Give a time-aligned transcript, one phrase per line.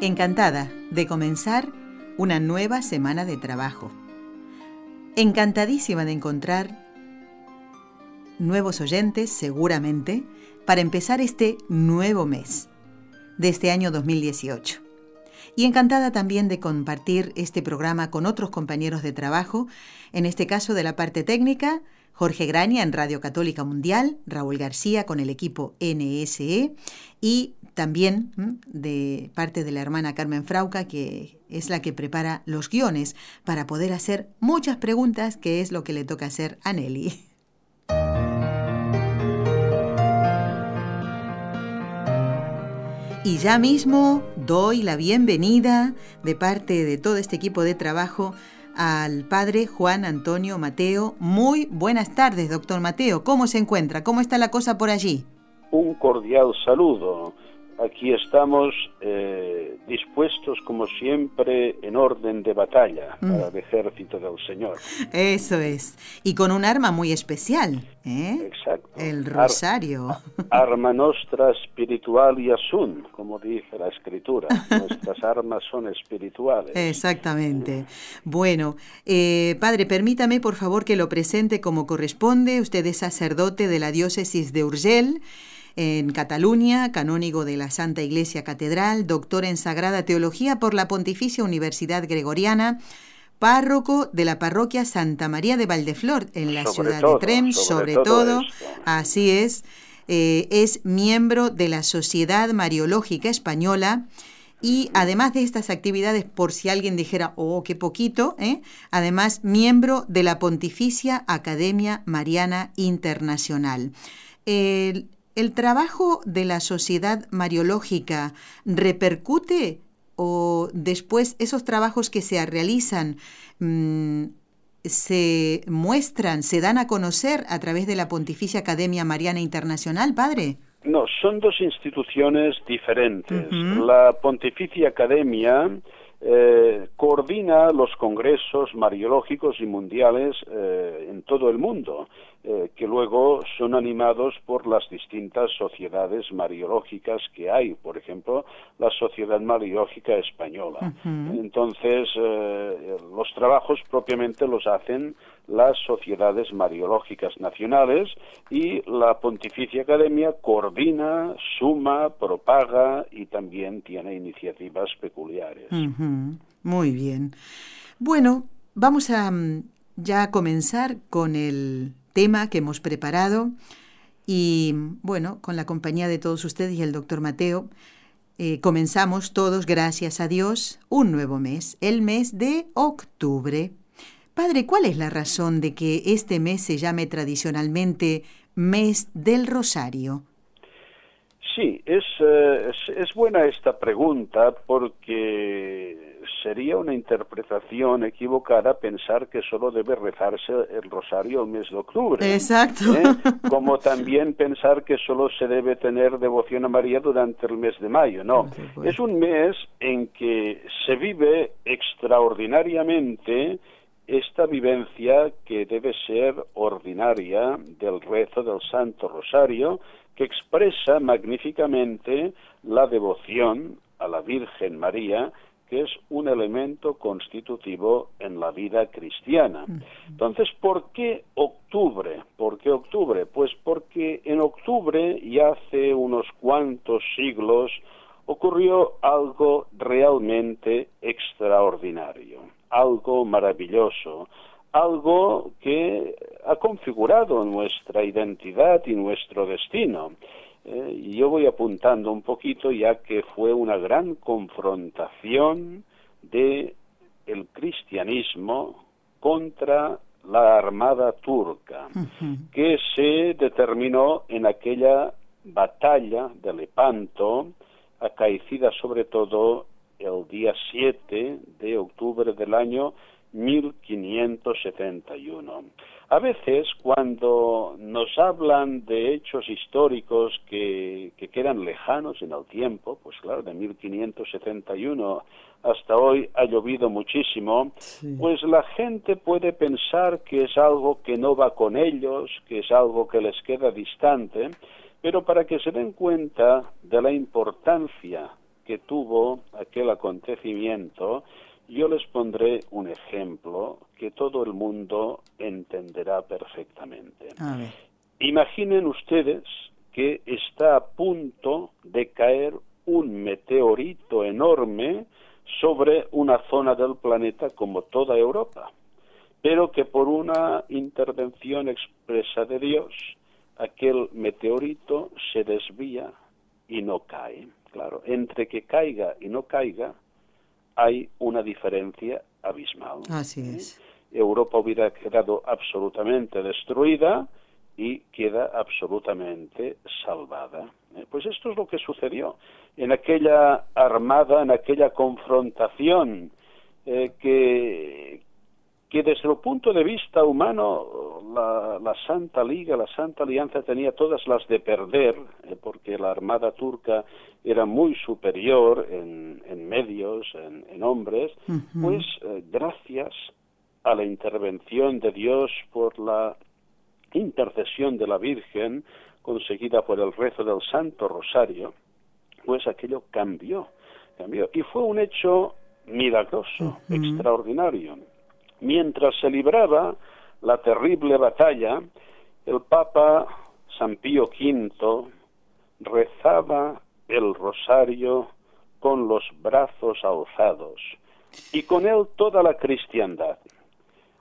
[0.00, 1.72] Encantada de comenzar
[2.18, 3.90] una nueva semana de trabajo.
[5.16, 6.86] Encantadísima de encontrar
[8.38, 10.22] nuevos oyentes, seguramente,
[10.64, 12.68] para empezar este nuevo mes
[13.38, 14.80] de este año 2018.
[15.56, 19.66] Y encantada también de compartir este programa con otros compañeros de trabajo,
[20.12, 21.82] en este caso de la parte técnica,
[22.18, 26.74] Jorge Graña en Radio Católica Mundial, Raúl García con el equipo NSE
[27.20, 28.32] y también
[28.66, 33.68] de parte de la hermana Carmen Frauca, que es la que prepara los guiones para
[33.68, 37.12] poder hacer muchas preguntas, que es lo que le toca hacer a Nelly.
[43.24, 45.94] Y ya mismo doy la bienvenida
[46.24, 48.34] de parte de todo este equipo de trabajo
[48.74, 51.14] al padre Juan Antonio Mateo.
[51.20, 53.22] Muy buenas tardes, doctor Mateo.
[53.22, 54.02] ¿Cómo se encuentra?
[54.02, 55.24] ¿Cómo está la cosa por allí?
[55.70, 57.34] Un cordial saludo
[57.84, 63.30] aquí estamos eh, dispuestos, como siempre, en orden de batalla mm.
[63.30, 64.76] para el ejército del Señor.
[65.12, 65.96] Eso es.
[66.22, 67.82] Y con un arma muy especial.
[68.04, 68.38] ¿eh?
[68.46, 68.88] Exacto.
[68.96, 70.08] El rosario.
[70.50, 74.48] arma nostra espiritual y asun, como dice la escritura.
[74.70, 76.72] Nuestras armas son espirituales.
[76.74, 77.86] Exactamente.
[78.24, 78.76] Bueno,
[79.06, 82.60] eh, padre, permítame por favor que lo presente como corresponde.
[82.60, 85.20] Usted es sacerdote de la diócesis de Urgel
[85.78, 91.44] en Cataluña, canónigo de la Santa Iglesia Catedral, doctor en Sagrada Teología por la Pontificia
[91.44, 92.80] Universidad Gregoriana,
[93.38, 98.42] párroco de la parroquia Santa María de Valdeflor en la ciudad de Trem, sobre, todo,
[98.86, 99.62] así es,
[100.08, 104.08] eh, es miembro de la Sociedad Mariológica Española.
[104.60, 108.62] Y además de estas actividades, por si alguien dijera, oh, qué poquito, ¿eh?
[108.90, 113.92] además miembro de la Pontificia Academia Mariana Internacional.
[115.38, 118.32] ¿El trabajo de la sociedad mariológica
[118.66, 119.78] repercute
[120.16, 123.18] o después esos trabajos que se realizan
[123.60, 124.24] mm,
[124.82, 130.56] se muestran, se dan a conocer a través de la Pontificia Academia Mariana Internacional, padre?
[130.82, 133.46] No, son dos instituciones diferentes.
[133.52, 135.70] La Pontificia Academia
[136.20, 142.08] eh, coordina los congresos mariológicos y mundiales eh, en todo el mundo,
[142.50, 148.46] eh, que luego son animados por las distintas sociedades mariológicas que hay, por ejemplo,
[148.78, 150.94] la Sociedad Mariológica Española.
[151.04, 155.14] Entonces, los trabajos propiamente los hacen
[155.48, 158.08] las sociedades mariológicas nacionales
[158.50, 165.70] y la Pontificia Academia coordina, suma, propaga y también tiene iniciativas peculiares.
[166.62, 167.32] Muy bien.
[167.98, 168.44] Bueno,
[168.74, 169.64] vamos a mm,
[169.96, 173.52] ya comenzar con el tema que hemos preparado
[174.26, 177.68] y bueno, con la compañía de todos ustedes y el doctor Mateo.
[178.38, 183.70] Eh, comenzamos todos, gracias a Dios, un nuevo mes, el mes de octubre.
[184.34, 188.24] Padre, ¿cuál es la razón de que este mes se llame tradicionalmente
[188.56, 190.24] mes del Rosario?
[191.54, 196.07] Sí, es, eh, es, buena esta pregunta porque
[196.42, 202.34] sería una interpretación equivocada pensar que solo debe rezarse el rosario el mes de octubre.
[202.34, 202.84] Exacto.
[202.94, 203.02] ¿eh?
[203.48, 207.88] Como también pensar que solo se debe tener devoción a María durante el mes de
[207.88, 208.24] mayo.
[208.24, 208.50] No,
[208.84, 213.58] es un mes en que se vive extraordinariamente
[214.06, 219.80] esta vivencia que debe ser ordinaria del rezo del Santo Rosario,
[220.16, 222.32] que expresa magníficamente
[222.62, 225.30] la devoción a la Virgen María,
[225.68, 229.64] que es un elemento constitutivo en la vida cristiana.
[230.08, 232.22] Entonces, ¿por qué octubre?
[232.36, 233.26] ¿Por qué octubre?
[233.26, 237.70] Pues porque en octubre, y hace unos cuantos siglos,
[238.26, 244.28] ocurrió algo realmente extraordinario algo maravilloso,
[244.72, 246.14] algo que
[246.46, 250.12] ha configurado nuestra identidad y nuestro destino.
[250.70, 255.82] Eh, yo voy apuntando un poquito ya que fue una gran confrontación
[256.20, 256.74] de
[257.26, 258.84] el cristianismo
[259.18, 259.98] contra
[260.28, 261.88] la armada turca,
[262.52, 267.46] que se determinó en aquella batalla de Lepanto
[268.00, 269.66] acaecida sobre todo
[269.98, 272.92] el día 7 de octubre del año
[273.32, 275.64] 1571.
[276.10, 282.98] A veces, cuando nos hablan de hechos históricos que, que, quedan lejanos en el tiempo,
[283.02, 285.22] pues claro, de 1571
[285.62, 287.72] hasta hoy ha llovido muchísimo,
[288.18, 292.70] pues la gente puede pensar que es algo que no va con ellos, que es
[292.70, 294.50] algo que les queda distante,
[295.02, 298.30] pero para que se den cuenta de la importancia
[298.64, 301.24] que tuvo aquel acontecimiento,
[301.68, 307.28] yo les pondré un ejemplo que todo el mundo entenderá perfectamente.
[308.20, 309.44] Imaginen ustedes
[309.92, 312.54] que está a punto de caer
[312.86, 315.06] un meteorito enorme
[315.60, 318.70] sobre una zona del planeta como toda Europa,
[319.42, 322.92] pero que por una intervención expresa de Dios,
[323.56, 326.12] aquel meteorito se desvía
[326.68, 327.48] y no cae.
[327.72, 329.94] Claro, entre que caiga y no caiga,
[330.78, 333.00] hay una diferencia abismal.
[333.10, 333.82] Así es.
[334.12, 337.26] Europa hubiera quedado absolutamente destruida
[337.76, 340.72] y queda absolutamente salvada.
[340.96, 342.36] Eh, pues esto es lo que sucedió
[342.76, 346.30] en aquella armada, en aquella confrontación
[346.86, 348.22] eh, que,
[348.88, 354.26] que desde el punto de vista humano la, Santa Liga, la Santa Alianza tenía todas
[354.26, 355.14] las de perder,
[355.44, 357.04] eh, porque la Armada turca
[357.44, 361.30] era muy superior en, medios, en, hombres,
[361.80, 363.12] pues eh, gracias
[363.84, 366.36] a la intervención de Dios por la
[367.12, 368.84] intercesión de la Virgen
[369.20, 371.74] conseguida por el rezo del Santo Rosario,
[372.46, 373.68] pues aquello cambió,
[374.16, 374.48] cambió.
[374.54, 375.54] Y fue un hecho
[375.86, 377.98] milagroso, extraordinario
[378.60, 379.94] Mientras se libraba
[380.42, 381.80] la terrible batalla,
[382.46, 383.26] el Papa
[383.78, 385.04] San Pío V
[385.80, 388.28] rezaba el rosario
[388.80, 390.80] con los brazos alzados
[391.52, 393.38] y con él toda la cristiandad.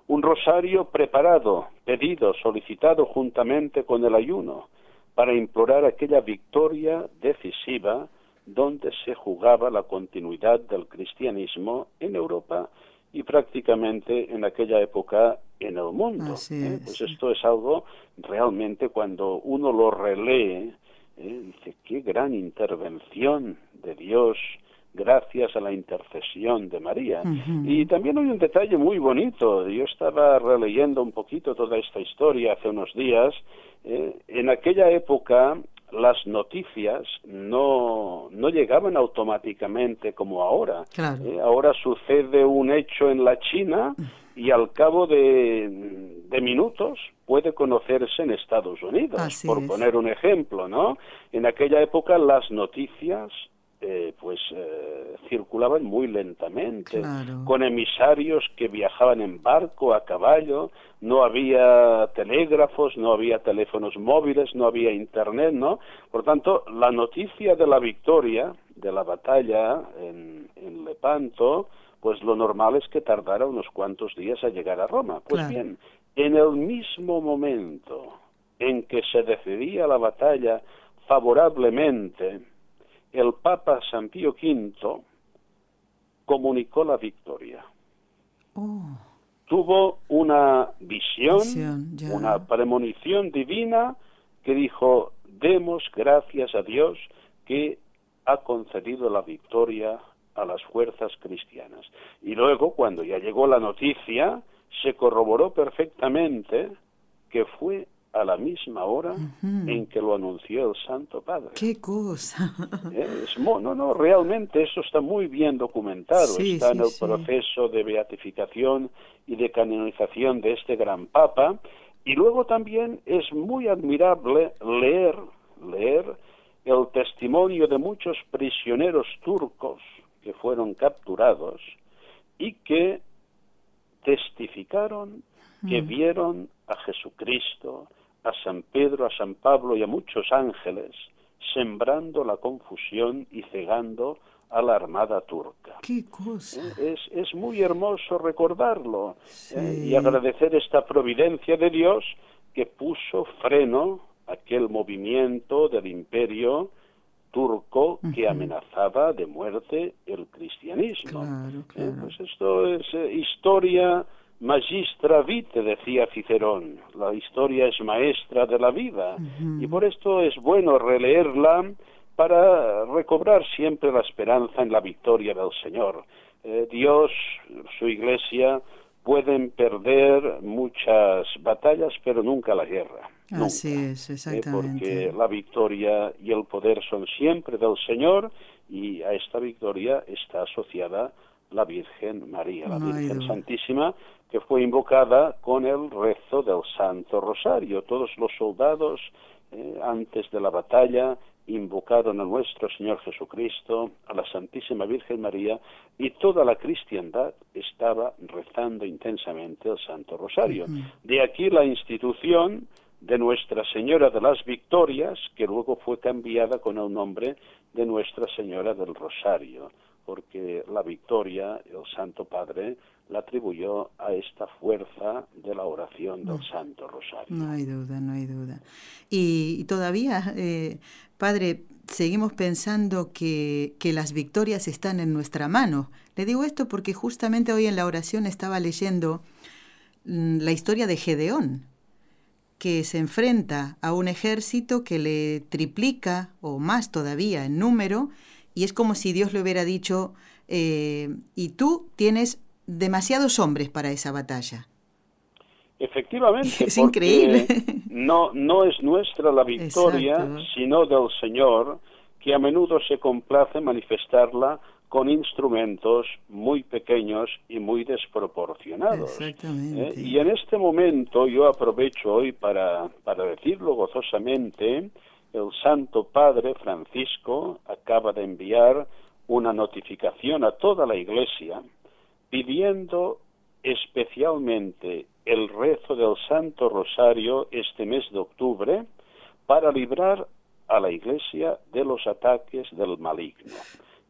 [0.08, 4.70] Un rosario preparado, pedido, solicitado juntamente con el ayuno
[5.16, 8.08] para implorar aquella victoria decisiva
[8.46, 12.70] donde se jugaba la continuidad del cristianismo en Europa
[13.18, 16.36] y prácticamente en aquella época en el mundo.
[16.52, 16.80] ¿eh?
[16.84, 17.86] Pues esto es algo
[18.16, 20.72] realmente cuando uno lo relee,
[21.18, 21.42] ¿eh?
[21.48, 24.38] dice, qué gran intervención de Dios
[24.94, 27.24] gracias a la intercesión de María.
[27.64, 29.68] Y también hay un detalle muy bonito.
[29.68, 33.34] Yo estaba releyendo un poquito toda esta historia hace unos días.
[33.84, 34.16] ¿eh?
[34.28, 35.58] en aquella época
[35.92, 40.84] las noticias no, no llegaban automáticamente como ahora.
[40.98, 43.96] Eh, ahora sucede un hecho en la China
[44.36, 50.68] y al cabo de, de minutos puede conocerse en Estados Unidos, por poner un ejemplo,
[50.68, 50.98] ¿no?
[51.32, 53.32] En aquella época las noticias
[53.80, 57.02] eh, pues eh, circulaban muy lentamente,
[57.46, 60.72] con emisarios que viajaban en barco, a caballo,
[61.02, 65.80] no había telégrafos, no había teléfonos móviles, no había internet, ¿no?
[66.12, 71.70] Por tanto, la noticia de la victoria, de la batalla en, en Lepanto,
[72.02, 75.22] pues lo normal es que tardara unos cuantos días a llegar a Roma.
[75.28, 75.78] Pues bien,
[76.16, 78.14] en el mismo momento
[78.60, 80.62] en que se decidía la batalla
[81.08, 82.42] favorablemente,
[83.12, 85.02] el Papa San Pío V
[86.26, 87.66] comunicó la victoria.
[88.54, 88.98] Oh.
[89.46, 91.40] Tuvo una visión,
[92.12, 93.96] una premonición divina
[94.44, 96.98] que dijo, demos gracias a Dios
[97.46, 97.80] que
[98.26, 100.00] ha concedido la victoria
[100.36, 101.86] a las fuerzas cristianas.
[102.22, 104.42] Y luego, cuando ya llegó la noticia,
[104.84, 106.72] se corroboró perfectamente
[107.30, 107.88] que fue
[108.22, 111.50] a la misma hora en que lo anunció el Santo Padre.
[111.56, 112.54] ¡Qué cosa!
[113.40, 116.38] no, no, realmente eso está muy bien documentado.
[116.40, 118.90] está en el proceso de beatificación
[119.28, 121.60] y de canonización de este gran Papa.
[122.06, 125.16] Y luego también es muy admirable leer,
[125.66, 126.06] leer
[126.64, 129.82] el testimonio de muchos prisioneros turcos
[130.22, 131.62] que fueron capturados
[132.38, 133.02] y que
[134.04, 135.24] testificaron
[135.68, 137.88] que vieron a Jesucristo,
[138.24, 140.92] a San Pedro, a San Pablo y a muchos ángeles,
[141.54, 144.18] sembrando la confusión y cegando
[144.50, 145.78] a la armada turca.
[145.82, 146.62] ¡Qué cosa!
[146.80, 149.18] Eh, es, es muy hermoso recordarlo
[149.56, 152.06] eh, y agradecer esta providencia de Dios
[152.54, 156.72] que puso freno a aquel movimiento del imperio
[157.32, 161.22] turco que amenazaba de muerte el cristianismo.
[161.22, 164.06] Claro, eh, pues esto es historia
[164.40, 169.18] Magistra vite, decía Cicerón, la historia es maestra de la vida,
[169.60, 171.72] y por esto es bueno releerla
[172.16, 176.04] para recobrar siempre la esperanza en la victoria del Señor.
[176.44, 177.12] Eh, Dios,
[177.80, 178.62] su iglesia,
[179.04, 183.10] pueden perder muchas batallas, pero nunca la guerra.
[183.32, 184.14] Así es, ¿eh?
[184.14, 184.52] exactamente.
[184.52, 188.32] porque la victoria y el poder son siempre del Señor
[188.70, 191.14] y a esta victoria está asociada
[191.52, 193.94] la Virgen María, la Virgen Santísima,
[194.32, 197.84] que fue invocada con el rezo del Santo Rosario.
[197.84, 199.00] Todos los soldados
[199.52, 201.18] eh, antes de la batalla
[201.48, 205.60] invocaron a nuestro Señor Jesucristo, a la Santísima Virgen María,
[205.98, 210.66] y toda la cristiandad estaba rezando intensamente el Santo Rosario.
[211.04, 212.68] De aquí la institución
[213.00, 217.38] de Nuestra Señora de las Victorias, que luego fue cambiada con el nombre
[217.74, 219.72] de Nuestra Señora del Rosario,
[220.06, 222.76] porque la victoria, el Santo Padre,
[223.10, 227.28] la atribuyó a esta fuerza de la oración del Santo Rosario.
[227.30, 228.62] No hay duda, no hay duda.
[229.10, 230.80] Y, todavía, eh,
[231.18, 235.90] Padre, seguimos pensando que, que, las victorias están en nuestra mano.
[236.16, 239.22] Le digo esto porque justamente hoy en la oración estaba leyendo
[240.06, 241.66] mm, la historia de Gedeón,
[242.58, 248.10] que se enfrenta a un ejército que le triplica o más todavía en número,
[248.54, 250.14] y es como si Dios le hubiera dicho,
[250.48, 254.68] eh, y tú tienes demasiados hombres para esa batalla.
[255.80, 257.48] Efectivamente, es increíble.
[257.90, 261.80] No, no es nuestra la victoria, sino del Señor,
[262.20, 264.60] que a menudo se complace manifestarla
[264.90, 269.20] con instrumentos muy pequeños y muy desproporcionados.
[269.20, 269.94] ¿eh?
[269.98, 274.90] Y en este momento yo aprovecho hoy para, para decirlo gozosamente,
[275.34, 278.88] el Santo Padre Francisco acaba de enviar
[279.28, 281.62] una notificación a toda la Iglesia
[282.30, 283.20] pidiendo
[283.64, 288.86] especialmente el rezo del Santo Rosario este mes de octubre
[289.46, 290.28] para librar
[290.68, 293.54] a la Iglesia de los ataques del maligno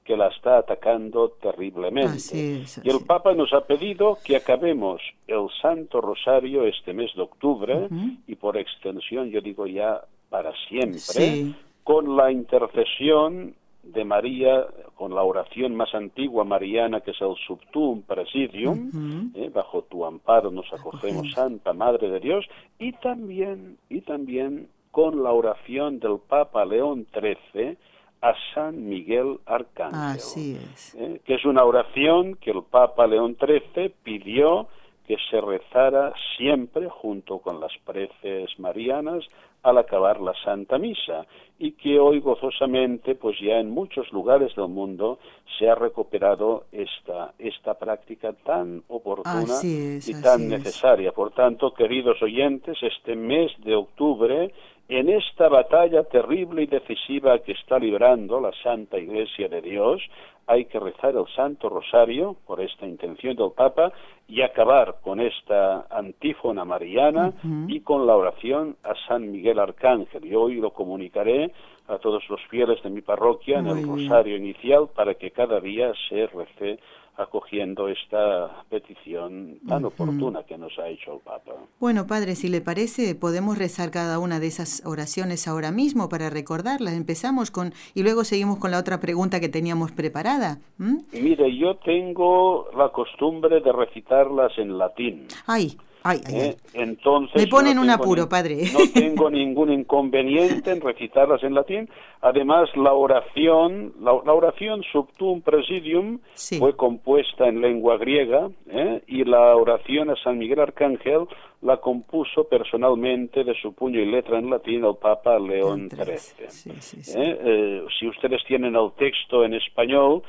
[0.08, 2.64] que la está atacando terriblemente.
[2.82, 7.90] Y el Papa nos ha pedido que acabemos el Santo Rosario este mes de octubre
[8.26, 13.54] y por extensión, yo digo ya para siempre, con la intercesión
[13.94, 14.66] de María,
[14.96, 20.52] con la oración más antigua mariana que es el Subtum Presidium, eh, bajo tu amparo
[20.52, 22.46] nos acogemos, Santa Madre de Dios,
[22.80, 27.78] y también, y también con la oración del Papa León XIII
[28.22, 30.58] a San Miguel Arcángel,
[30.98, 34.68] eh, que es una oración que el Papa León XIII pidió
[35.08, 39.24] que se rezara siempre junto con las preces marianas
[39.64, 41.26] al acabar la Santa Misa
[41.58, 45.18] y que hoy gozosamente pues ya en muchos lugares del mundo
[45.58, 51.12] se ha recuperado esta esta práctica tan oportuna y tan necesaria.
[51.12, 54.54] Por tanto, queridos oyentes, este mes de octubre
[54.90, 60.02] en esta batalla terrible y decisiva que está librando la Santa Iglesia de Dios,
[60.46, 63.92] hay que rezar el Santo Rosario por esta intención del Papa
[64.30, 67.34] y acabar con esta antífona mariana
[67.68, 70.26] y con la oración a San Miguel Arcángel.
[70.26, 71.52] Y hoy lo comunicaré
[71.90, 75.92] a todos los fieles de mi parroquia en el Rosario inicial para que cada día
[76.08, 76.80] se rece
[77.18, 81.54] acogiendo esta petición tan oportuna que nos ha hecho el Papa.
[81.80, 86.30] Bueno, Padre, si le parece, podemos rezar cada una de esas oraciones ahora mismo para
[86.30, 86.94] recordarlas.
[86.94, 90.60] Empezamos con y luego seguimos con la otra pregunta que teníamos preparada.
[90.78, 95.28] Mire, yo tengo la costumbre de recitarlas en latín.
[95.48, 95.78] Ay,
[96.16, 96.56] ¿Eh?
[96.74, 98.64] Entonces, Me ponen un apuro, padre.
[98.72, 101.90] No tengo ningún inconveniente en recitarlas en latín.
[102.22, 106.20] Además, la oración, la, oración Subtum Presidium
[106.58, 109.04] fue compuesta en lengua griega ¿eh?
[109.08, 111.28] y la oración a San Miguel Arcángel
[111.62, 116.76] la compuso personalmente de su puño y letra en latín el Papa León XIII.
[117.16, 117.86] ¿Eh?
[118.00, 120.22] si ustedes tienen el texto en español,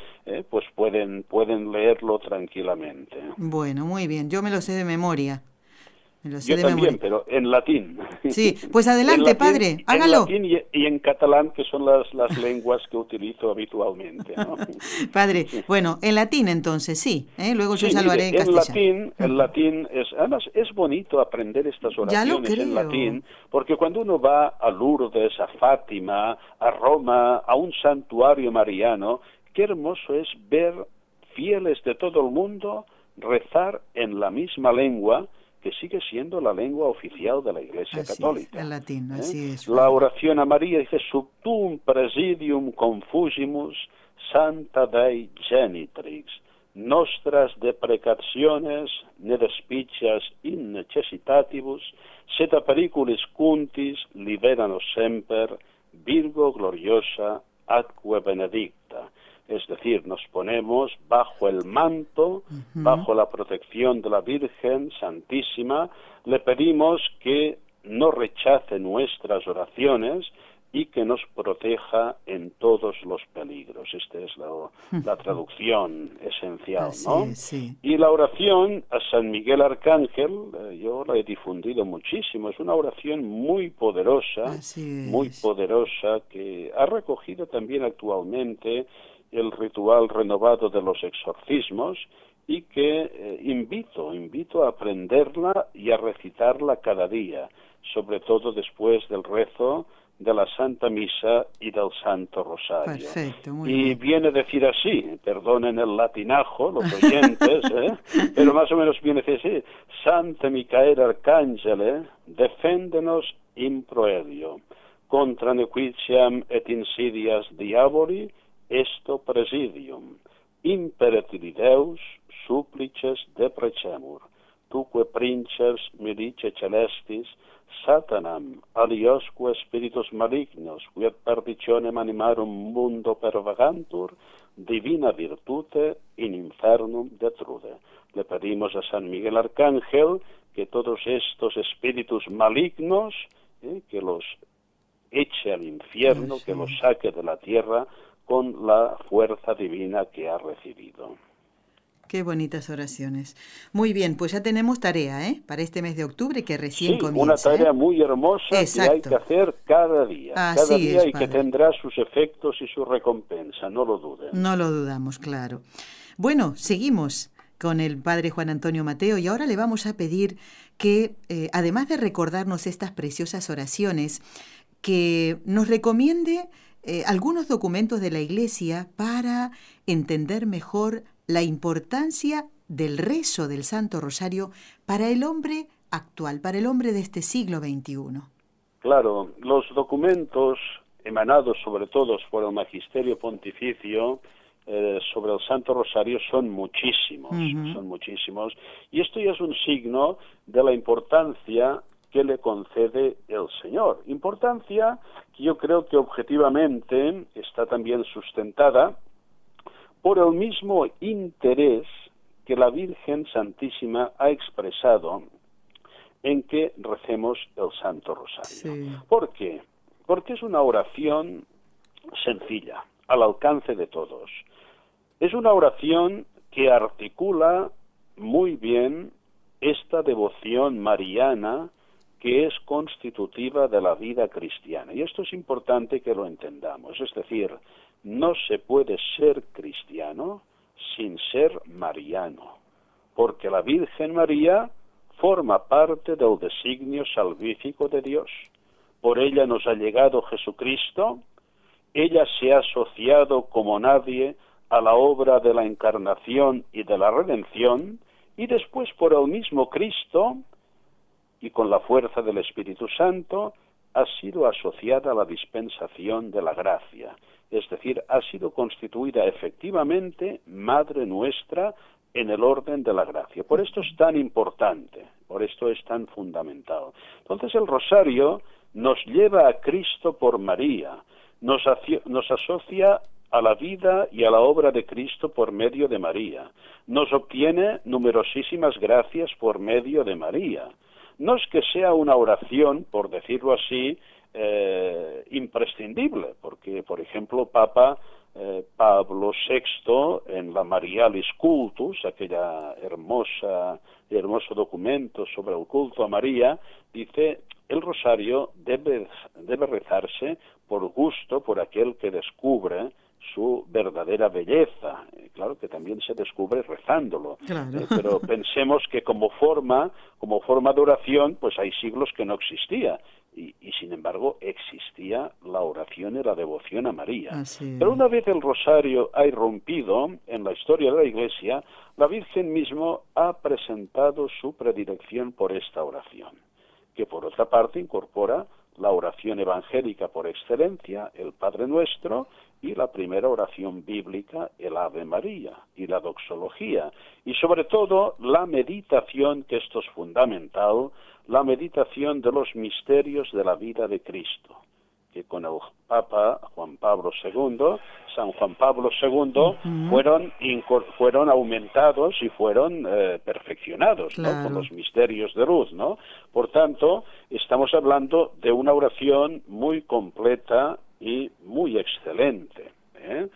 [0.51, 3.17] pues pueden, pueden leerlo tranquilamente.
[3.37, 4.31] Bueno, muy bien.
[4.31, 5.43] Yo me lo sé de memoria.
[6.25, 7.99] Yo también, pero en latín.
[8.29, 10.27] Sí, pues adelante, padre, hágalo.
[10.29, 14.35] En latín y, en catalán, que son las, las lenguas que utilizo habitualmente.
[15.13, 17.55] padre, bueno, en latín entonces, sí, ¿eh?
[17.55, 21.67] luego yo ya lo haré en, en Latín, en latín, es, además es bonito aprender
[21.69, 27.55] estas oraciones en latín, porque cuando uno va a Lourdes, a Fátima, a Roma, a
[27.55, 29.21] un santuario mariano,
[29.55, 30.75] qué hermoso es ver
[31.35, 35.27] fieles de todo el mundo rezar en la misma lengua,
[35.69, 38.61] que sigue siendo la lengua oficial de la Iglesia Católica.
[38.61, 39.21] el latín, ¿eh?
[39.21, 39.69] así es.
[39.69, 43.77] La oración a María dice, subtum presidium confusimus
[44.33, 46.27] santa Dei genitrix,
[46.75, 51.83] nostras deprecaciones ne despicias in necessitatibus,
[52.37, 55.59] seta periculis cuntis liberanos semper,
[55.93, 57.43] Virgo gloriosa.
[57.69, 59.11] aqua benedicta.
[59.49, 62.43] Es decir, nos ponemos bajo el manto,
[62.75, 65.89] bajo la protección de la Virgen Santísima,
[66.27, 70.27] le pedimos que no rechace nuestras oraciones
[70.71, 73.89] y que nos proteja en todos los peligros.
[73.95, 77.27] Esta es la, traducción esencial, ¿no?
[77.83, 82.75] Y la oración a San Miguel Arcángel, eh, yo la he difundido muchísimo, es una
[82.75, 88.87] oración muy poderosa, muy poderosa, que ha recogido también actualmente
[89.33, 91.99] el ritual renovado de los exorcismos
[92.47, 97.49] y que eh, invito, invito a aprenderla y a recitarla cada día,
[97.93, 99.87] sobre todo después del rezo
[100.19, 103.07] de la Santa Misa y del Santo Rosario.
[103.67, 107.97] y viene a decir así, perdonen el latinajo, los oyentes, ¿eh?
[108.35, 109.65] pero más o menos viene a decir así,
[110.03, 114.61] Santa Micaela Arcángele, deféndenos in proelio,
[115.09, 118.29] contra nequitiam et insidias diaboli,
[118.69, 120.17] esto presidium,
[120.63, 122.01] imperatili Deus,
[122.47, 124.23] supplices deprecemur,
[124.69, 127.29] tuque princes milice celestis,
[127.85, 134.15] Satanam, aliosque spiritus malignos, qui et perditionem animarum mundo pervagantur,
[134.57, 137.77] divina virtute in infernum detrude.
[138.15, 140.21] Le pedimos a San Miguel Arcángel
[140.55, 143.15] que todos estos espíritus malignos,
[143.63, 144.25] eh, que los
[145.11, 147.87] eche al infierno, que los saque de la tierra
[148.29, 151.17] con la fuerza divina que ha recibido.
[152.09, 153.37] Qué bonitas oraciones.
[153.73, 155.43] Muy bien, pues ya tenemos tarea, ¿eh?
[155.47, 157.23] Para este mes de octubre que recién sí, comienza.
[157.23, 157.75] Una tarea ¿eh?
[157.75, 160.35] muy hermosa que hay que hacer cada día.
[160.35, 164.31] cada día y que tendrá sus efectos y su recompensa, no lo duden.
[164.33, 165.61] No lo dudamos, claro.
[166.17, 170.39] Bueno, seguimos con el padre Juan Antonio Mateo y ahora le vamos a pedir
[170.79, 174.23] que, eh, además de recordarnos estas preciosas oraciones,
[174.81, 176.49] que nos recomiende
[176.83, 179.51] eh, algunos documentos de la Iglesia para
[179.87, 184.51] entender mejor la importancia del rezo del Santo Rosario
[184.87, 188.21] para el hombre actual, para el hombre de este siglo XXI.
[188.81, 190.59] Claro, los documentos
[191.05, 194.21] emanados sobre todo por el Magisterio Pontificio
[194.67, 197.31] eh, sobre el Santo Rosario son muchísimos,
[197.73, 198.53] son muchísimos,
[198.91, 204.03] y esto ya es un signo de la importancia que le concede el Señor.
[204.07, 204.99] Importancia
[205.37, 208.97] que yo creo que objetivamente está también sustentada
[210.03, 211.87] por el mismo interés
[212.47, 215.23] que la Virgen Santísima ha expresado
[216.23, 219.03] en que recemos el Santo Rosario.
[219.09, 219.63] ¿Por qué?
[220.07, 221.45] Porque es una oración
[222.25, 224.31] sencilla, al alcance de todos.
[225.21, 227.71] Es una oración que articula
[228.17, 229.13] muy bien
[229.61, 231.69] esta devoción mariana
[232.21, 234.93] que es constitutiva de la vida cristiana.
[234.93, 237.01] Y esto es importante que lo entendamos.
[237.01, 237.51] Es decir,
[238.03, 240.43] no se puede ser cristiano
[240.97, 242.59] sin ser mariano,
[243.15, 244.71] porque la Virgen María
[245.17, 248.31] forma parte del designio salvífico de Dios.
[249.01, 251.19] Por ella nos ha llegado Jesucristo,
[251.95, 254.37] ella se ha asociado como nadie
[254.71, 257.99] a la obra de la encarnación y de la redención,
[258.37, 260.37] y después por el mismo Cristo
[261.41, 263.55] y con la fuerza del Espíritu Santo
[263.95, 267.15] ha sido asociada a la dispensación de la gracia
[267.51, 271.75] es decir, ha sido constituida efectivamente Madre nuestra
[272.15, 273.45] en el orden de la gracia.
[273.45, 276.87] Por esto es tan importante, por esto es tan fundamental.
[277.21, 278.43] Entonces el rosario
[278.75, 280.97] nos lleva a Cristo por María,
[281.41, 281.63] nos,
[282.07, 286.51] nos asocia a la vida y a la obra de Cristo por medio de María,
[286.87, 290.69] nos obtiene numerosísimas gracias por medio de María.
[291.19, 293.99] No es que sea una oración, por decirlo así,
[294.35, 297.99] eh, imprescindible, porque, por ejemplo, Papa
[298.35, 306.09] eh, Pablo VI, en la Marialis Cultus, aquella hermosa, hermoso documento sobre el culto a
[306.09, 306.57] María,
[306.93, 312.93] dice, el rosario debe, debe rezarse por gusto por aquel que descubre
[313.35, 315.05] su verdadera belleza.
[315.17, 317.39] Eh, claro que también se descubre rezándolo.
[317.89, 322.99] pero pensemos que como forma, como forma de oración, pues hay siglos que no existía
[323.39, 327.43] y, sin embargo existía la oración y la devoción a María.
[327.79, 331.63] Pero una vez el rosario ha irrumpido en la historia de la Iglesia,
[331.97, 336.33] la Virgen mismo ha presentado su predilección por esta oración,
[336.95, 338.47] que por otra parte incorpora
[338.79, 342.29] la oración evangélica por excelencia, el Padre Nuestro,
[342.63, 346.91] y la primera oración bíblica, el Ave María, y la doxología,
[347.25, 350.91] y sobre todo la meditación, que esto es fundamental,
[351.29, 354.57] la meditación de los misterios de la vida de Cristo,
[355.13, 357.59] que con el Papa Juan Pablo II,
[358.15, 360.33] San Juan Pablo II, fueron,
[360.97, 365.73] fueron aumentados y fueron eh, perfeccionados por los misterios de luz.
[365.73, 365.99] ¿no?
[366.33, 372.71] Por tanto, estamos hablando de una oración muy completa y muy excelente.
[372.97, 373.29] ¿eh?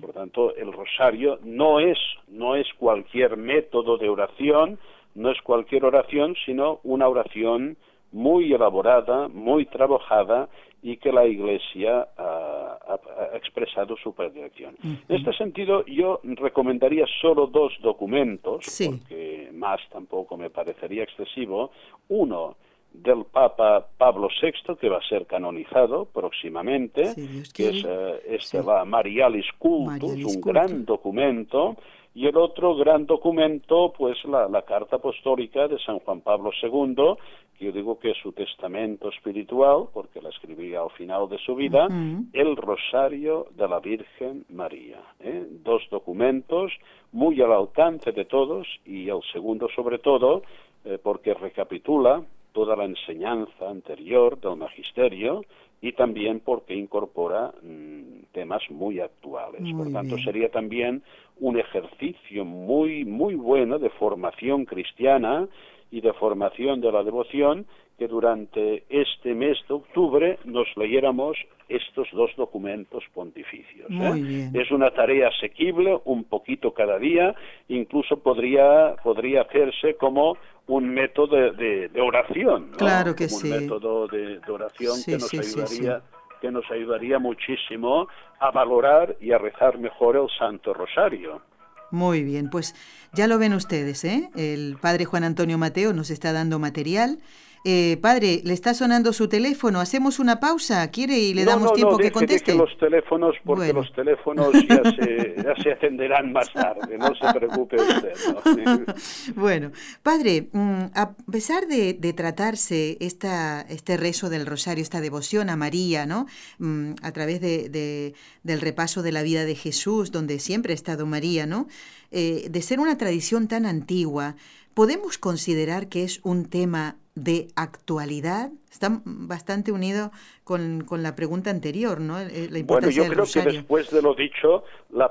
[0.00, 1.98] Por tanto, el rosario no es,
[2.28, 4.78] no es cualquier método de oración,
[5.14, 7.76] no es cualquier oración, sino una oración
[8.12, 10.48] muy elaborada, muy trabajada
[10.82, 12.78] y que la Iglesia ha,
[13.34, 14.76] expresado su predilección.
[14.82, 21.70] En este sentido, yo recomendaría solo dos documentos, porque más tampoco me parecería excesivo.
[22.08, 22.56] Uno,
[22.92, 27.14] del Papa Pablo VI, que va a ser canonizado próximamente,
[27.54, 31.76] que es eh, este va Marialis Cultus, un gran documento,
[32.14, 37.16] y el otro gran documento, pues la, la, carta apostólica de San Juan Pablo II,
[37.58, 41.54] que yo digo que es su testamento espiritual, porque la escribía al final de su
[41.54, 41.86] vida,
[42.32, 45.00] el Rosario de la Virgen María.
[45.20, 45.46] ¿eh?
[45.64, 46.70] Dos documentos
[47.12, 50.42] muy al alcance de todos, y el segundo sobre todo,
[50.84, 55.44] eh, porque recapitula toda la enseñanza anterior del magisterio
[55.80, 59.62] y también porque incorpora mm, temas muy actuales.
[59.74, 61.02] Por tanto, sería también
[61.40, 65.48] un ejercicio muy, muy bueno de formación cristiana
[65.90, 67.66] y de formación de la devoción
[68.02, 71.36] que durante este mes de octubre nos leyéramos
[71.68, 73.88] estos dos documentos pontificios.
[73.88, 74.50] ¿eh?
[74.54, 77.32] Es una tarea asequible, un poquito cada día,
[77.68, 80.36] incluso podría, podría hacerse como
[80.66, 82.72] un método de, oración.
[82.76, 83.52] Claro que sí.
[83.52, 86.02] Un método de, oración que nos ayudaría
[86.40, 88.08] que nos ayudaría muchísimo
[88.40, 91.40] a valorar y a rezar mejor el Santo Rosario.
[91.92, 92.74] Muy bien, pues
[93.12, 94.28] ya lo ven ustedes, ¿eh?
[94.34, 97.18] El padre Juan Antonio Mateo nos está dando material
[97.64, 99.80] eh, padre, le está sonando su teléfono.
[99.80, 101.16] Hacemos una pausa, ¿quiere?
[101.18, 102.54] Y le damos tiempo que conteste.
[102.54, 106.98] los teléfonos, porque los teléfonos ya se, ya atenderán más tarde.
[106.98, 108.14] No se preocupe usted.
[109.36, 109.70] bueno,
[110.02, 116.04] padre, mm, a pesar de, tratarse esta, este rezo del rosario, esta devoción a María,
[116.04, 116.26] ¿no?
[116.58, 121.06] Mm, a través de, del repaso de la vida de Jesús, donde siempre ha estado
[121.06, 121.68] María, ¿no?
[122.10, 124.34] Eh, de ser una tradición tan antigua,
[124.74, 130.10] podemos considerar que es un tema de actualidad está bastante unido
[130.44, 132.18] con, la pregunta anterior, ¿no?
[132.18, 135.10] Eh, la bueno, yo creo que después de lo dicho, la,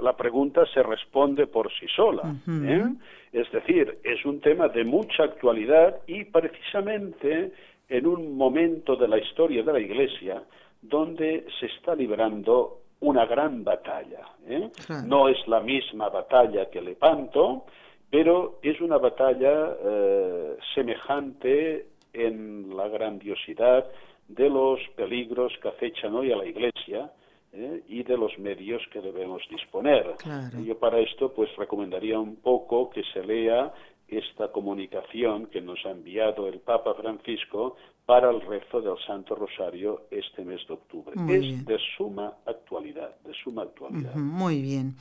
[0.00, 2.34] la, pregunta se responde por sí sola.
[2.46, 2.84] ¿eh?
[3.32, 7.52] Es decir, es un tema de mucha actualidad y precisamente
[7.88, 10.42] en un momento de la historia de la Iglesia
[10.82, 14.28] donde se está librando una gran batalla.
[14.46, 14.70] ¿eh?
[15.06, 17.64] No es la misma batalla que Lepanto,
[18.10, 23.86] pero es una batalla eh, semejante en la grandiosidad
[24.28, 27.12] de los peligros que acechan hoy a la Iglesia
[27.52, 30.14] eh, y de los medios que debemos disponer.
[30.58, 33.72] Y yo para esto pues recomendaría un poco que se lea
[34.08, 40.02] esta comunicación que nos ha enviado el Papa Francisco para el rezo del Santo Rosario
[40.10, 41.14] este mes de octubre.
[41.28, 44.14] es de suma actualidad, de suma actualidad.
[44.14, 44.94] muy bien.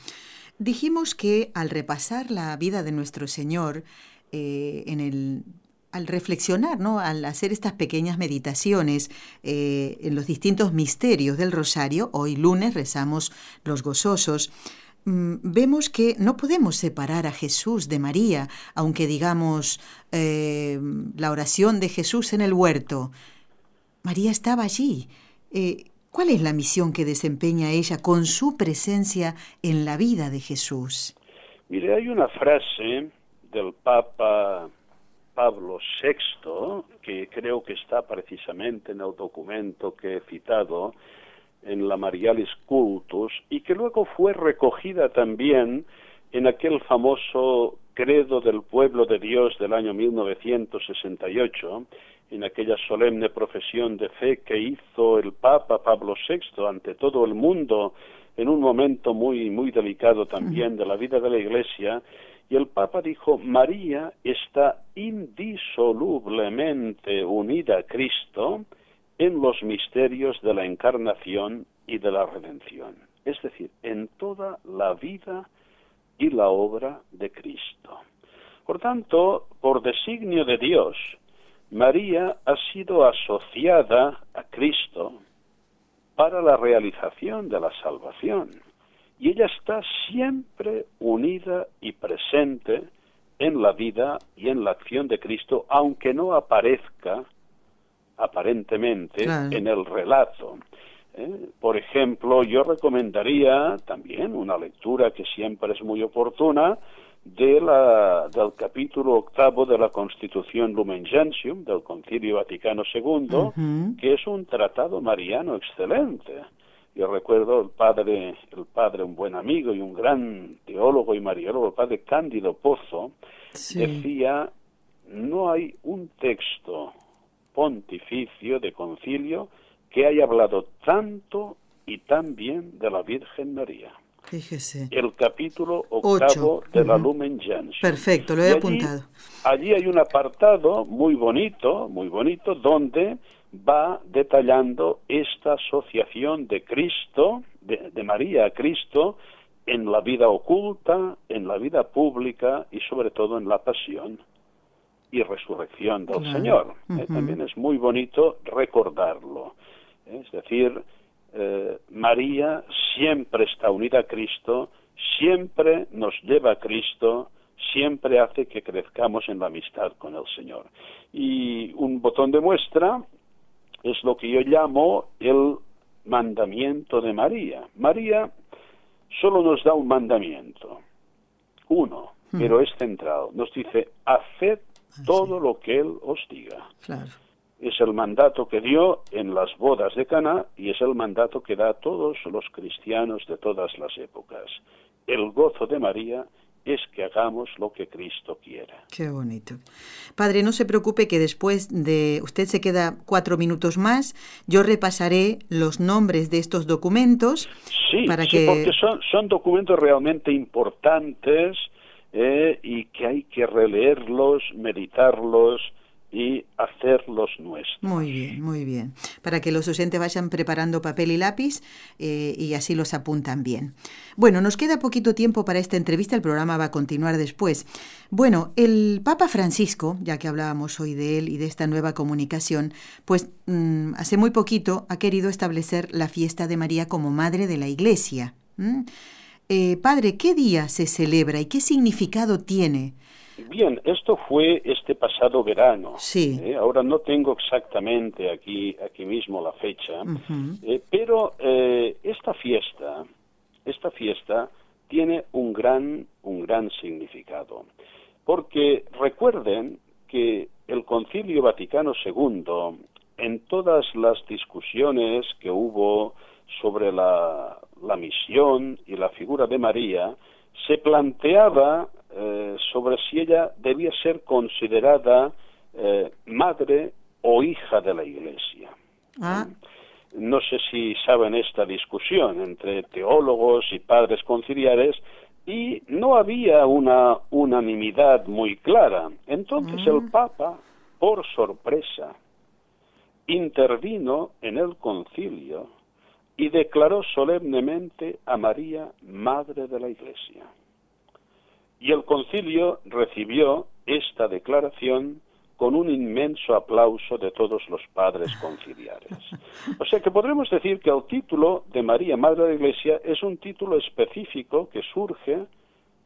[0.59, 3.83] Dijimos que al repasar la vida de nuestro Señor,
[4.31, 5.43] eh, en el,
[5.91, 6.99] al reflexionar, ¿no?
[6.99, 9.09] al hacer estas pequeñas meditaciones
[9.43, 13.31] eh, en los distintos misterios del rosario, hoy lunes rezamos
[13.63, 14.51] los gozosos,
[15.05, 19.79] mm, vemos que no podemos separar a Jesús de María, aunque digamos
[20.11, 20.79] eh,
[21.15, 23.11] la oración de Jesús en el huerto.
[24.03, 25.09] María estaba allí.
[26.13, 31.15] ¿Cuál es la misión que desempeña ella con su presencia en la vida de Jesús?
[31.69, 33.09] Mire, hay una frase
[33.51, 34.69] del Papa
[35.33, 40.93] Pablo VI, que creo que está precisamente en el documento que he citado,
[41.63, 45.83] en la Marialis Cultus, y que luego fue recogida también
[46.31, 51.87] en aquel famoso credo del pueblo de Dios del año 1968,
[52.31, 57.33] en aquella solemne profesión de fe que hizo el Papa Pablo VI ante todo el
[57.33, 57.93] mundo
[58.35, 62.01] en un momento muy muy delicado también de la vida de la Iglesia
[62.49, 68.65] y el Papa dijo María está indisolublemente unida a Cristo
[69.17, 74.93] en los misterios de la encarnación y de la redención, es decir, en toda la
[74.93, 75.49] vida
[76.17, 77.99] y la obra de Cristo.
[78.65, 80.95] Por tanto, por designio de Dios,
[81.73, 85.13] María ha sido asociada a Cristo
[86.15, 88.51] para la realización de la salvación
[89.19, 92.83] y ella está siempre unida y presente
[93.39, 97.23] en la vida y en la acción de Cristo, aunque no aparezca
[98.17, 100.59] aparentemente, en el relato.
[101.15, 101.49] ¿eh?
[101.59, 106.77] Por ejemplo, yo recomendaría también una lectura que siempre es muy oportuna
[107.25, 114.13] de la, del capítulo octavo de la Constitución Lumen Gentium del Concilio Vaticano II, que
[114.13, 116.33] es un tratado mariano excelente.
[116.95, 121.65] Yo recuerdo el padre, el padre, un buen amigo y un gran teólogo y mariano,
[121.65, 123.11] el padre Cándido Pozo,
[123.51, 124.51] decía,
[125.07, 126.93] no hay un texto
[127.53, 129.47] pontificio de concilio
[129.89, 133.93] que haya hablado tanto y tan bien de la Virgen María.
[134.33, 134.87] Fíjese.
[134.89, 137.79] El capítulo octavo de la Lumen Gentium.
[137.79, 139.03] Perfecto, lo he apuntado.
[139.43, 143.17] Allí hay un apartado muy bonito, muy bonito, donde
[143.53, 149.19] va detallando esta asociación de Cristo, de, María a Cristo,
[149.67, 154.17] en la vida oculta, en la vida pública y sobre todo en la pasión
[155.11, 156.73] y resurrección del Señor.
[156.89, 159.53] Eh, también es muy bonito recordarlo.
[160.07, 160.81] Es decir,
[161.33, 162.63] eh, María
[162.95, 164.69] siempre está unida a Cristo,
[165.17, 167.29] siempre nos lleva a Cristo,
[167.71, 170.65] siempre hace que crezcamos en la amistad con el Señor.
[171.11, 173.01] Y un botón de muestra
[173.81, 175.55] es lo que yo llamo el
[176.05, 177.63] mandamiento de María.
[177.75, 178.31] María
[179.21, 180.81] solo nos da un mandamiento,
[181.69, 182.39] uno, hmm.
[182.39, 183.31] pero es centrado.
[183.33, 186.69] Nos dice, haced ah, todo lo que Él os diga.
[187.63, 191.55] Es el mandato que dio en las bodas de Cana y es el mandato que
[191.55, 194.51] da a todos los cristianos de todas las épocas.
[195.07, 196.25] El gozo de María
[196.65, 198.83] es que hagamos lo que Cristo quiera.
[198.93, 199.55] Qué bonito.
[200.15, 204.13] Padre, no se preocupe que después de usted se queda cuatro minutos más,
[204.45, 207.47] yo repasaré los nombres de estos documentos.
[207.91, 208.45] Sí, para que...
[208.45, 211.57] porque son, son documentos realmente importantes
[212.11, 215.61] eh, y que hay que releerlos, meditarlos,
[216.13, 217.81] y hacerlos nuestros.
[217.81, 218.93] Muy bien, muy bien.
[219.23, 221.61] Para que los oyentes vayan preparando papel y lápiz
[221.97, 223.73] eh, y así los apuntan bien.
[224.15, 227.65] Bueno, nos queda poquito tiempo para esta entrevista, el programa va a continuar después.
[228.11, 232.73] Bueno, el Papa Francisco, ya que hablábamos hoy de él y de esta nueva comunicación,
[233.05, 237.57] pues mm, hace muy poquito ha querido establecer la fiesta de María como Madre de
[237.57, 238.35] la Iglesia.
[239.49, 242.93] Eh, padre, ¿qué día se celebra y qué significado tiene?
[243.37, 245.95] Bien, esto fue este pasado verano.
[245.97, 246.39] Sí.
[246.41, 246.55] ¿eh?
[246.55, 250.03] ahora no tengo exactamente aquí, aquí mismo la fecha,
[250.63, 253.03] eh, pero eh, esta fiesta,
[253.65, 254.49] esta fiesta
[254.87, 257.65] tiene un gran, un gran significado.
[258.25, 262.43] Porque recuerden que el Concilio Vaticano II,
[263.17, 266.13] en todas las discusiones que hubo
[266.61, 270.15] sobre la, la misión y la figura de María,
[270.67, 275.31] se planteaba eh, sobre si ella debía ser considerada
[275.73, 278.69] eh, madre o hija de la Iglesia.
[279.21, 279.47] Ah.
[280.15, 284.95] No sé si saben esta discusión entre teólogos y padres conciliares
[285.45, 289.09] y no había una unanimidad muy clara.
[289.25, 290.11] Entonces el mm.
[290.11, 290.59] Papa,
[290.99, 292.15] por sorpresa,
[293.27, 295.67] intervino en el concilio
[296.37, 300.43] y declaró solemnemente a María Madre de la Iglesia.
[301.83, 305.19] Y el concilio recibió esta declaración
[305.57, 309.11] con un inmenso aplauso de todos los padres conciliares.
[309.79, 313.21] O sea que podremos decir que el título de María, Madre de la Iglesia, es
[313.21, 315.45] un título específico que surge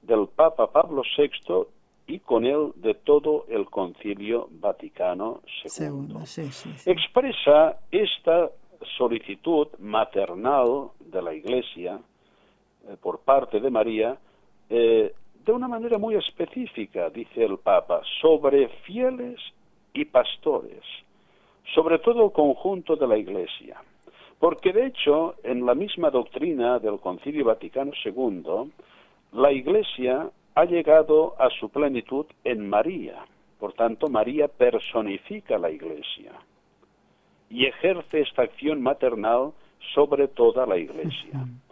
[0.01, 1.67] del Papa Pablo VI
[2.07, 6.15] y con él de todo el Concilio Vaticano II.
[6.87, 8.49] Expresa esta
[8.97, 11.99] solicitud maternal de la Iglesia
[12.87, 14.17] eh, por parte de María
[14.69, 15.13] eh,
[15.47, 19.39] de una manera muy específica, dice el Papa, sobre fieles
[19.93, 20.83] y pastores,
[21.73, 23.81] sobre todo el conjunto de la Iglesia.
[24.39, 28.71] Porque de hecho, en la misma doctrina del Concilio Vaticano II,
[29.31, 33.25] la Iglesia ha llegado a su plenitud en María.
[33.57, 36.33] Por tanto, María personifica la Iglesia
[37.49, 39.53] y ejerce esta acción maternal
[39.95, 41.47] sobre toda la Iglesia.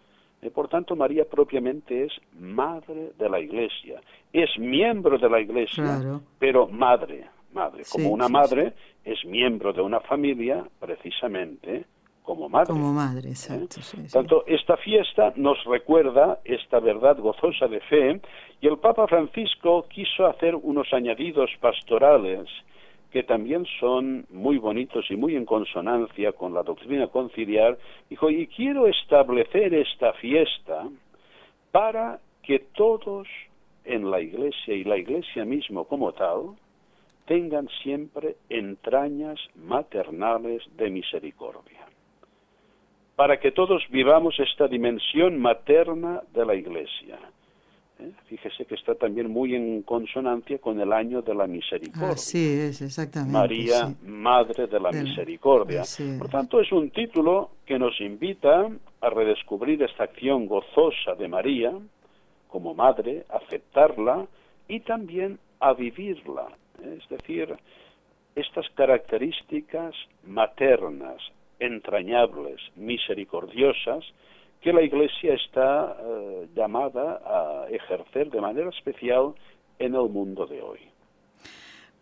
[0.46, 4.00] Y por tanto, María propiamente es madre de la Iglesia.
[4.32, 7.84] Es miembro de la Iglesia, pero madre, madre.
[7.92, 11.86] Como una madre es miembro de una familia, precisamente
[12.22, 12.74] como madre.
[12.74, 13.32] Como madre, ¿Eh?
[13.32, 13.82] exacto.
[14.12, 18.22] Tanto esta fiesta nos recuerda esta verdad gozosa de fe
[18.62, 22.48] y el Papa Francisco quiso hacer unos añadidos pastorales
[23.16, 27.78] que también son muy bonitos y muy en consonancia con la doctrina conciliar,
[28.10, 30.90] dijo, y quiero establecer esta fiesta
[31.72, 33.26] para que todos
[33.86, 36.58] en la iglesia y la iglesia mismo como tal
[37.26, 41.86] tengan siempre entrañas maternales de misericordia,
[43.16, 47.18] para que todos vivamos esta dimensión materna de la Iglesia.
[48.00, 48.12] ¿Eh?
[48.28, 52.10] Fíjese que está también muy en consonancia con el año de la misericordia.
[52.10, 53.38] Así es, exactamente.
[53.38, 55.84] María, Madre de la Misericordia.
[56.20, 61.72] Por tanto, es un título que nos invita a redescubrir esta acción gozosa de María
[62.50, 64.28] como madre, aceptarla
[64.68, 66.48] y también a vivirla.
[66.82, 67.56] Es decir,
[68.36, 71.22] estas características maternas,
[71.60, 74.06] entrañables, misericordiosas,
[74.66, 79.36] que la Iglesia está eh, llamada a ejercer de manera especial
[79.78, 80.80] en el mundo de hoy.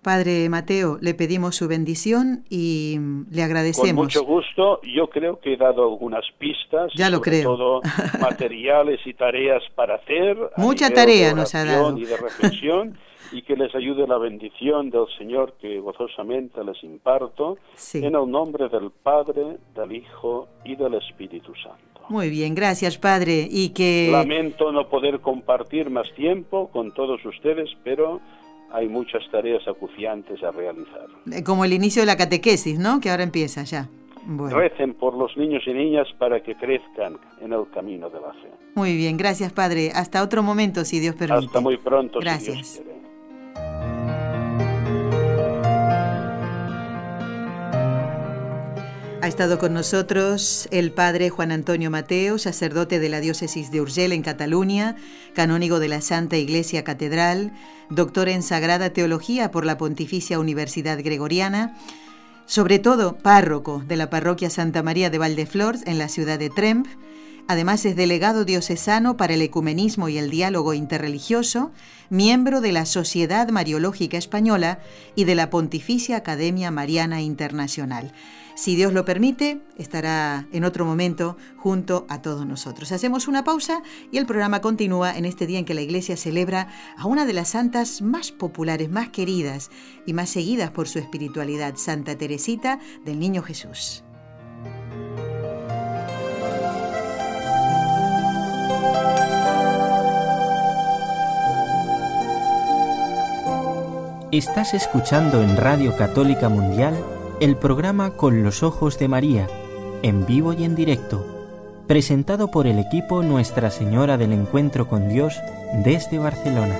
[0.01, 2.97] Padre Mateo, le pedimos su bendición y
[3.29, 3.89] le agradecemos.
[3.89, 4.79] Con mucho gusto.
[4.83, 6.89] Yo creo que he dado algunas pistas.
[6.95, 7.43] Ya lo creo.
[7.43, 7.81] Todo
[8.21, 10.37] materiales y tareas para hacer.
[10.55, 11.97] Mucha tarea nos ha dado.
[11.97, 12.97] Y de reflexión.
[13.33, 17.57] y que les ayude la bendición del Señor que gozosamente les imparto.
[17.93, 21.92] En el nombre del Padre, del Hijo y del Espíritu Santo.
[22.09, 23.47] Muy bien, gracias Padre.
[23.49, 24.09] Y que...
[24.11, 28.19] Lamento no poder compartir más tiempo con todos ustedes, pero
[28.71, 31.05] hay muchas tareas acuciantes a realizar.
[31.31, 32.99] Eh, como el inicio de la catequesis, ¿no?
[32.99, 33.87] Que ahora empieza ya.
[34.25, 38.49] Recen por los niños y niñas para que crezcan en el camino de la fe.
[38.75, 39.91] Muy bien, gracias Padre.
[39.93, 41.45] Hasta otro momento, si Dios permite.
[41.45, 42.67] Hasta muy pronto, gracias.
[42.67, 43.12] Si Dios quiere.
[49.23, 54.11] Ha estado con nosotros el padre Juan Antonio Mateo, sacerdote de la diócesis de Urgel
[54.11, 54.97] en Cataluña,
[55.33, 57.53] canónigo de la Santa Iglesia Catedral,
[57.89, 61.77] doctor en Sagrada Teología por la Pontificia Universidad Gregoriana,
[62.47, 66.85] sobre todo párroco de la parroquia Santa María de Valdeflors en la ciudad de Tremp,
[67.45, 71.71] Además es delegado diocesano para el ecumenismo y el diálogo interreligioso,
[72.09, 74.79] miembro de la Sociedad Mariológica Española
[75.15, 78.13] y de la Pontificia Academia Mariana Internacional.
[78.55, 82.91] Si Dios lo permite, estará en otro momento junto a todos nosotros.
[82.91, 86.67] Hacemos una pausa y el programa continúa en este día en que la Iglesia celebra
[86.97, 89.71] a una de las santas más populares, más queridas
[90.05, 94.03] y más seguidas por su espiritualidad, Santa Teresita del Niño Jesús.
[104.31, 106.95] Estás escuchando en Radio Católica Mundial
[107.43, 109.49] el programa Con los Ojos de María,
[110.01, 111.27] en vivo y en directo,
[111.87, 115.37] presentado por el equipo Nuestra Señora del Encuentro con Dios
[115.83, 116.79] desde Barcelona.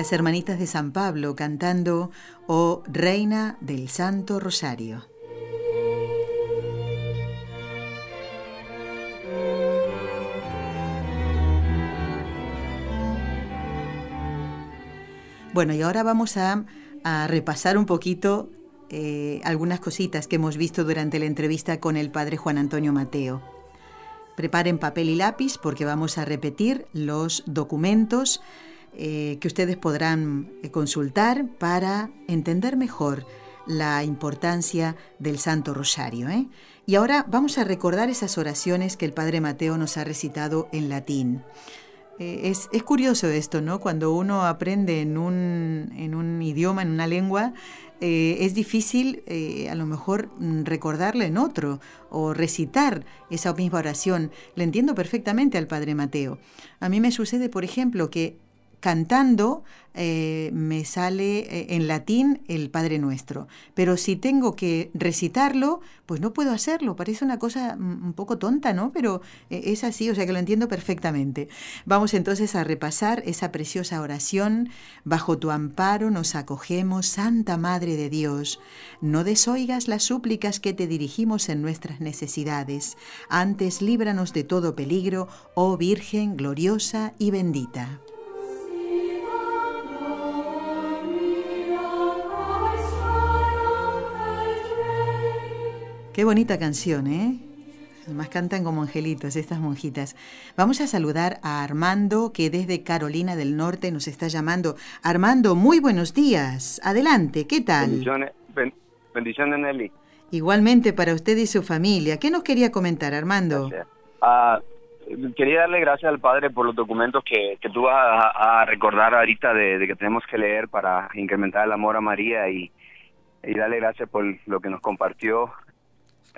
[0.00, 2.10] Las hermanitas de San Pablo cantando
[2.46, 5.04] Oh Reina del Santo Rosario.
[15.52, 16.64] Bueno, y ahora vamos a,
[17.28, 18.48] repasar un poquito
[18.88, 23.42] eh, algunas cositas que hemos visto durante la entrevista con el padre Juan Antonio Mateo.
[24.34, 28.40] Preparen papel y lápiz porque vamos a repetir los documentos
[28.96, 33.26] eh, que ustedes podrán eh, consultar para entender mejor
[33.66, 36.28] la importancia del Santo Rosario.
[36.86, 40.88] Y ahora vamos a recordar esas oraciones que el Padre Mateo nos ha recitado en
[40.88, 41.42] latín.
[42.20, 43.80] Eh, es, curioso esto, ¿no?
[43.80, 47.54] Cuando uno aprende en un, en un idioma, en una lengua,
[48.02, 51.80] eh, es difícil eh, a lo mejor mm, recordarle en otro
[52.10, 54.30] o recitar esa misma oración.
[54.54, 56.38] Le entiendo perfectamente al Padre Mateo.
[56.78, 58.36] A mí me sucede, por ejemplo, que
[58.80, 59.62] cantando
[59.92, 66.20] eh, me sale eh, en latín el Padre Nuestro, pero si tengo que recitarlo, pues
[66.20, 66.94] no puedo hacerlo.
[66.94, 68.92] Parece una cosa mm, un poco tonta, ¿no?
[68.92, 69.20] Pero
[69.50, 71.48] eh, es así, o sea que lo entiendo perfectamente.
[71.86, 74.68] Vamos entonces a repasar esa preciosa oración.
[75.02, 78.60] Bajo tu amparo nos acogemos, Santa Madre de Dios.
[79.00, 82.96] No desoigas las súplicas que te dirigimos en nuestras necesidades.
[83.28, 88.00] Antes líbranos de todo peligro, oh Virgen gloriosa y bendita.
[96.20, 97.38] Qué bonita canción, ¿eh?
[98.04, 100.16] Además cantan como angelitos estas monjitas.
[100.54, 104.74] Vamos a saludar a Armando, que desde Carolina del Norte nos está llamando.
[105.02, 106.78] Armando, muy buenos días.
[106.84, 107.88] Adelante, ¿qué tal?
[107.88, 108.32] Bendiciones,
[109.14, 109.90] bendiciones Nelly.
[110.30, 112.18] Igualmente para usted y su familia.
[112.18, 113.70] ¿Qué nos quería comentar, Armando?
[114.20, 114.60] Ah,
[115.34, 119.54] quería darle gracias al Padre por los documentos que, que tú vas a, recordar ahorita
[119.54, 122.70] de, de, que tenemos que leer para incrementar el amor a María y,
[123.42, 125.50] y darle gracias por lo que nos compartió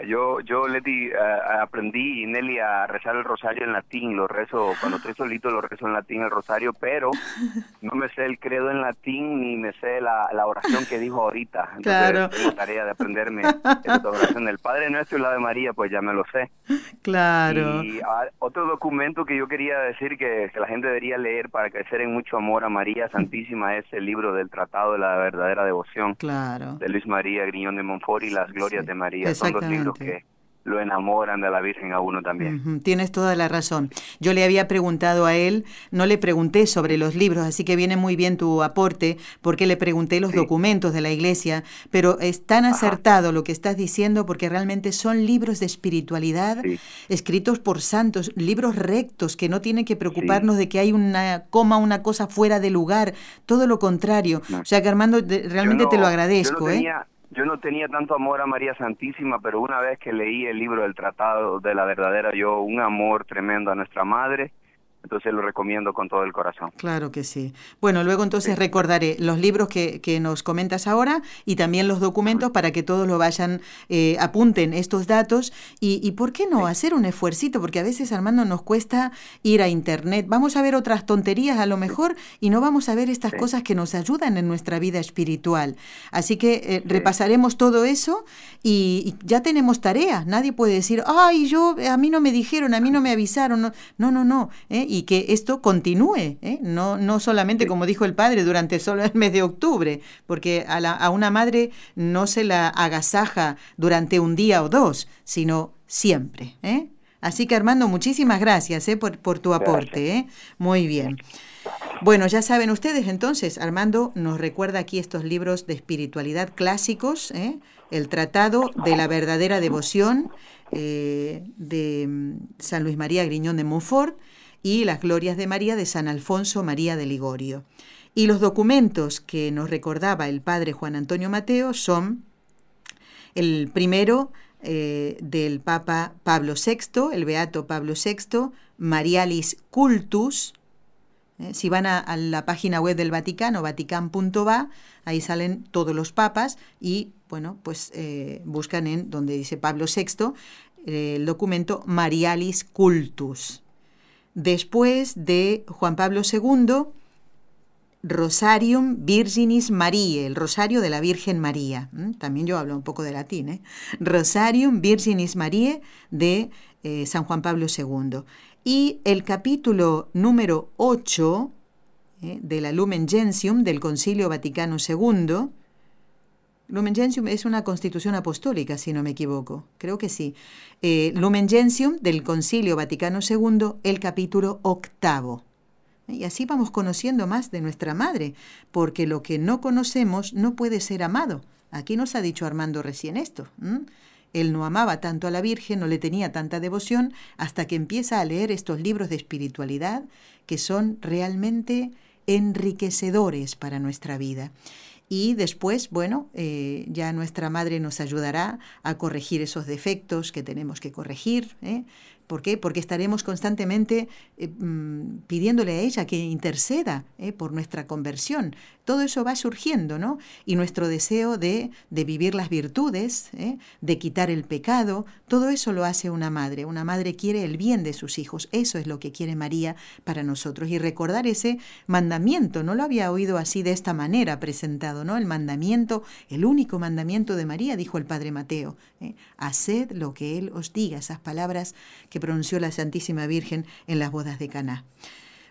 [0.06, 4.16] yo, yo Leti, uh, aprendí, Nelly, a rezar el rosario en latín.
[4.16, 7.10] Lo rezo, cuando estoy solito lo rezo en latín el rosario, pero
[7.82, 11.22] no me sé el credo en latín ni me sé la, la oración que dijo
[11.22, 11.70] ahorita.
[11.76, 12.28] Entonces, claro.
[12.30, 16.00] tengo tarea de aprenderme esta oración del Padre Nuestro y la de María, pues ya
[16.00, 16.50] me lo sé.
[17.02, 17.82] Claro.
[17.82, 21.70] Y ah, otro documento que yo quería decir que, que la gente debería leer para
[21.70, 25.64] crecer en mucho amor a María Santísima es el libro del Tratado de la Verdadera
[25.64, 26.14] Devoción.
[26.14, 26.74] Claro.
[26.74, 29.34] De Luis María Griñón de Montfort y las Glorias de María.
[29.34, 30.24] Son libros que
[30.64, 32.80] lo enamoran de la Virgen a uno también.
[32.80, 33.90] Tienes toda la razón.
[34.20, 37.96] Yo le había preguntado a él, no le pregunté sobre los libros, así que viene
[37.96, 42.64] muy bien tu aporte, porque le pregunté los documentos de la iglesia, pero es tan
[42.64, 46.62] acertado lo que estás diciendo porque realmente son libros de espiritualidad
[47.08, 51.76] escritos por santos, libros rectos que no tienen que preocuparnos de que hay una coma,
[51.76, 53.14] una cosa fuera de lugar,
[53.46, 54.42] todo lo contrario.
[54.60, 56.70] O sea que Armando, realmente te lo agradezco.
[56.70, 56.84] ¿eh?
[57.34, 60.82] Yo no tenía tanto amor a María Santísima, pero una vez que leí el libro
[60.82, 64.52] del Tratado de la Verdadera, yo un amor tremendo a nuestra Madre
[65.12, 66.70] entonces lo recomiendo con todo el corazón.
[66.78, 67.52] Claro que sí.
[67.82, 72.50] Bueno, luego entonces recordaré los libros que, que, nos comentas ahora y también los documentos
[72.50, 73.60] para que todos lo vayan,
[73.90, 77.60] eh, apunten estos datos y, y, ¿por qué no hacer un esfuercito?
[77.60, 80.24] Porque a veces, Armando, nos cuesta ir a Internet.
[80.28, 83.62] Vamos a ver otras tonterías a lo mejor y no vamos a ver estas cosas
[83.62, 85.76] que nos ayudan en nuestra vida espiritual.
[86.10, 88.24] Así que eh, repasaremos todo eso
[88.62, 90.26] y, ya tenemos tareas.
[90.26, 93.60] Nadie puede decir, ay, yo, a mí no me dijeron, a mí no me avisaron.
[93.60, 94.24] No, no, no.
[94.24, 94.86] no ¿eh?
[94.88, 96.58] y que esto continúe, ¿eh?
[96.62, 100.80] no, no solamente, como dijo el padre, durante solo el mes de octubre, porque a,
[100.80, 106.56] la, a una madre no se la agasaja durante un día o dos, sino siempre.
[106.62, 106.88] ¿eh?
[107.22, 108.96] Así que Armando, muchísimas gracias ¿eh?
[108.96, 110.16] por, por tu aporte.
[110.16, 110.26] ¿eh?
[110.58, 111.18] Muy bien.
[112.02, 117.60] Bueno, ya saben ustedes entonces, Armando nos recuerda aquí estos libros de espiritualidad clásicos, ¿eh?
[117.92, 120.32] el Tratado de la Verdadera Devoción
[120.72, 124.18] de mm, San Luis María Griñón de Montfort,
[124.62, 127.64] y las glorias de María de San Alfonso María de Ligorio.
[128.14, 132.24] Y los documentos que nos recordaba el padre Juan Antonio Mateo son
[133.34, 134.30] el primero
[134.62, 140.52] eh, del Papa Pablo VI, el Beato Pablo VI, Marialis Cultus.
[141.38, 144.68] Eh, si van a, la página web del Vaticano, vatican.va,
[145.04, 150.34] ahí salen todos los papas y, bueno, pues eh, buscan en donde dice Pablo VI
[150.84, 153.62] el documento Marialis Cultus.
[154.34, 156.86] Después de Juan Pablo II,
[158.02, 161.88] Rosarium Virginis Mariae, el Rosario de la Virgen María.
[162.18, 163.48] También yo hablo un poco de latín.
[163.48, 163.62] ¿eh?
[164.00, 166.50] Rosarium Virginis Mariae de
[166.82, 168.22] eh, San Juan Pablo II.
[168.64, 171.50] Y el capítulo número 8,
[172.22, 172.38] ¿eh?
[172.42, 175.50] de la Lumen Gentium del Concilio Vaticano II.
[176.72, 179.66] Lumen Gentium es una constitución apostólica, si no me equivoco.
[179.76, 180.34] Creo que sí.
[180.80, 185.44] Eh, Lumen Gentium del Concilio Vaticano II, el capítulo octavo.
[186.08, 188.32] Y así vamos conociendo más de nuestra madre,
[188.70, 191.42] porque lo que no conocemos no puede ser amado.
[191.70, 193.48] Aquí nos ha dicho Armando recién esto.
[194.32, 198.18] Él no amaba tanto a la Virgen, no le tenía tanta devoción, hasta que empieza
[198.18, 200.04] a leer estos libros de espiritualidad
[200.46, 201.90] que son realmente
[202.26, 204.52] enriquecedores para nuestra vida.
[205.14, 210.80] Y después, bueno, eh, ya nuestra madre nos ayudará a corregir esos defectos que tenemos
[210.80, 211.84] que corregir, ¿eh?
[212.26, 212.56] ¿Por qué?
[212.56, 214.08] Porque estaremos constantemente
[214.38, 217.04] eh, mm, pidiéndole a ella que interceda
[217.36, 218.56] por nuestra conversión.
[218.84, 220.18] Todo eso va surgiendo, ¿no?
[220.44, 225.72] Y nuestro deseo de, de vivir las virtudes, eh, de quitar el pecado, todo eso
[225.72, 226.64] lo hace una madre.
[226.64, 228.48] Una madre quiere el bien de sus hijos.
[228.50, 230.68] Eso es lo que quiere María para nosotros.
[230.68, 235.16] Y recordar ese mandamiento, no lo había oído así de esta manera presentado, ¿no?
[235.16, 238.76] El mandamiento, el único mandamiento de María, dijo el Padre Mateo.
[239.36, 240.98] Haced lo que Él os diga.
[240.98, 241.74] Esas palabras
[242.10, 244.84] que pronunció la Santísima Virgen en las bodas de Caná.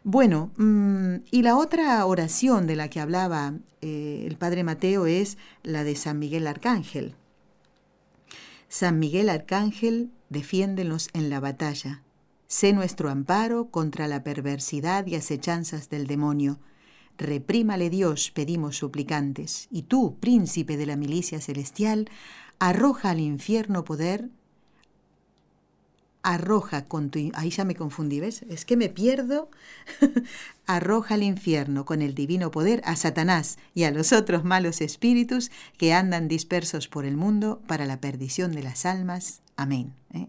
[0.03, 5.37] Bueno, mm, y la otra oración de la que hablaba eh, el Padre Mateo es
[5.61, 7.15] la de San Miguel Arcángel.
[8.67, 12.01] San Miguel Arcángel, defiéndenos en la batalla.
[12.47, 16.59] Sé nuestro amparo contra la perversidad y acechanzas del demonio.
[17.17, 22.09] Reprímale Dios, pedimos suplicantes, y tú, príncipe de la milicia celestial,
[22.59, 24.29] arroja al infierno poder
[26.24, 27.32] arroja con tu...
[27.34, 28.43] Ahí ya me confundí, ¿ves?
[28.49, 29.49] Es que me pierdo.
[30.65, 35.51] arroja al infierno con el divino poder a Satanás y a los otros malos espíritus
[35.78, 39.41] que andan dispersos por el mundo para la perdición de las almas.
[39.55, 39.93] Amén.
[40.13, 40.28] ¿eh?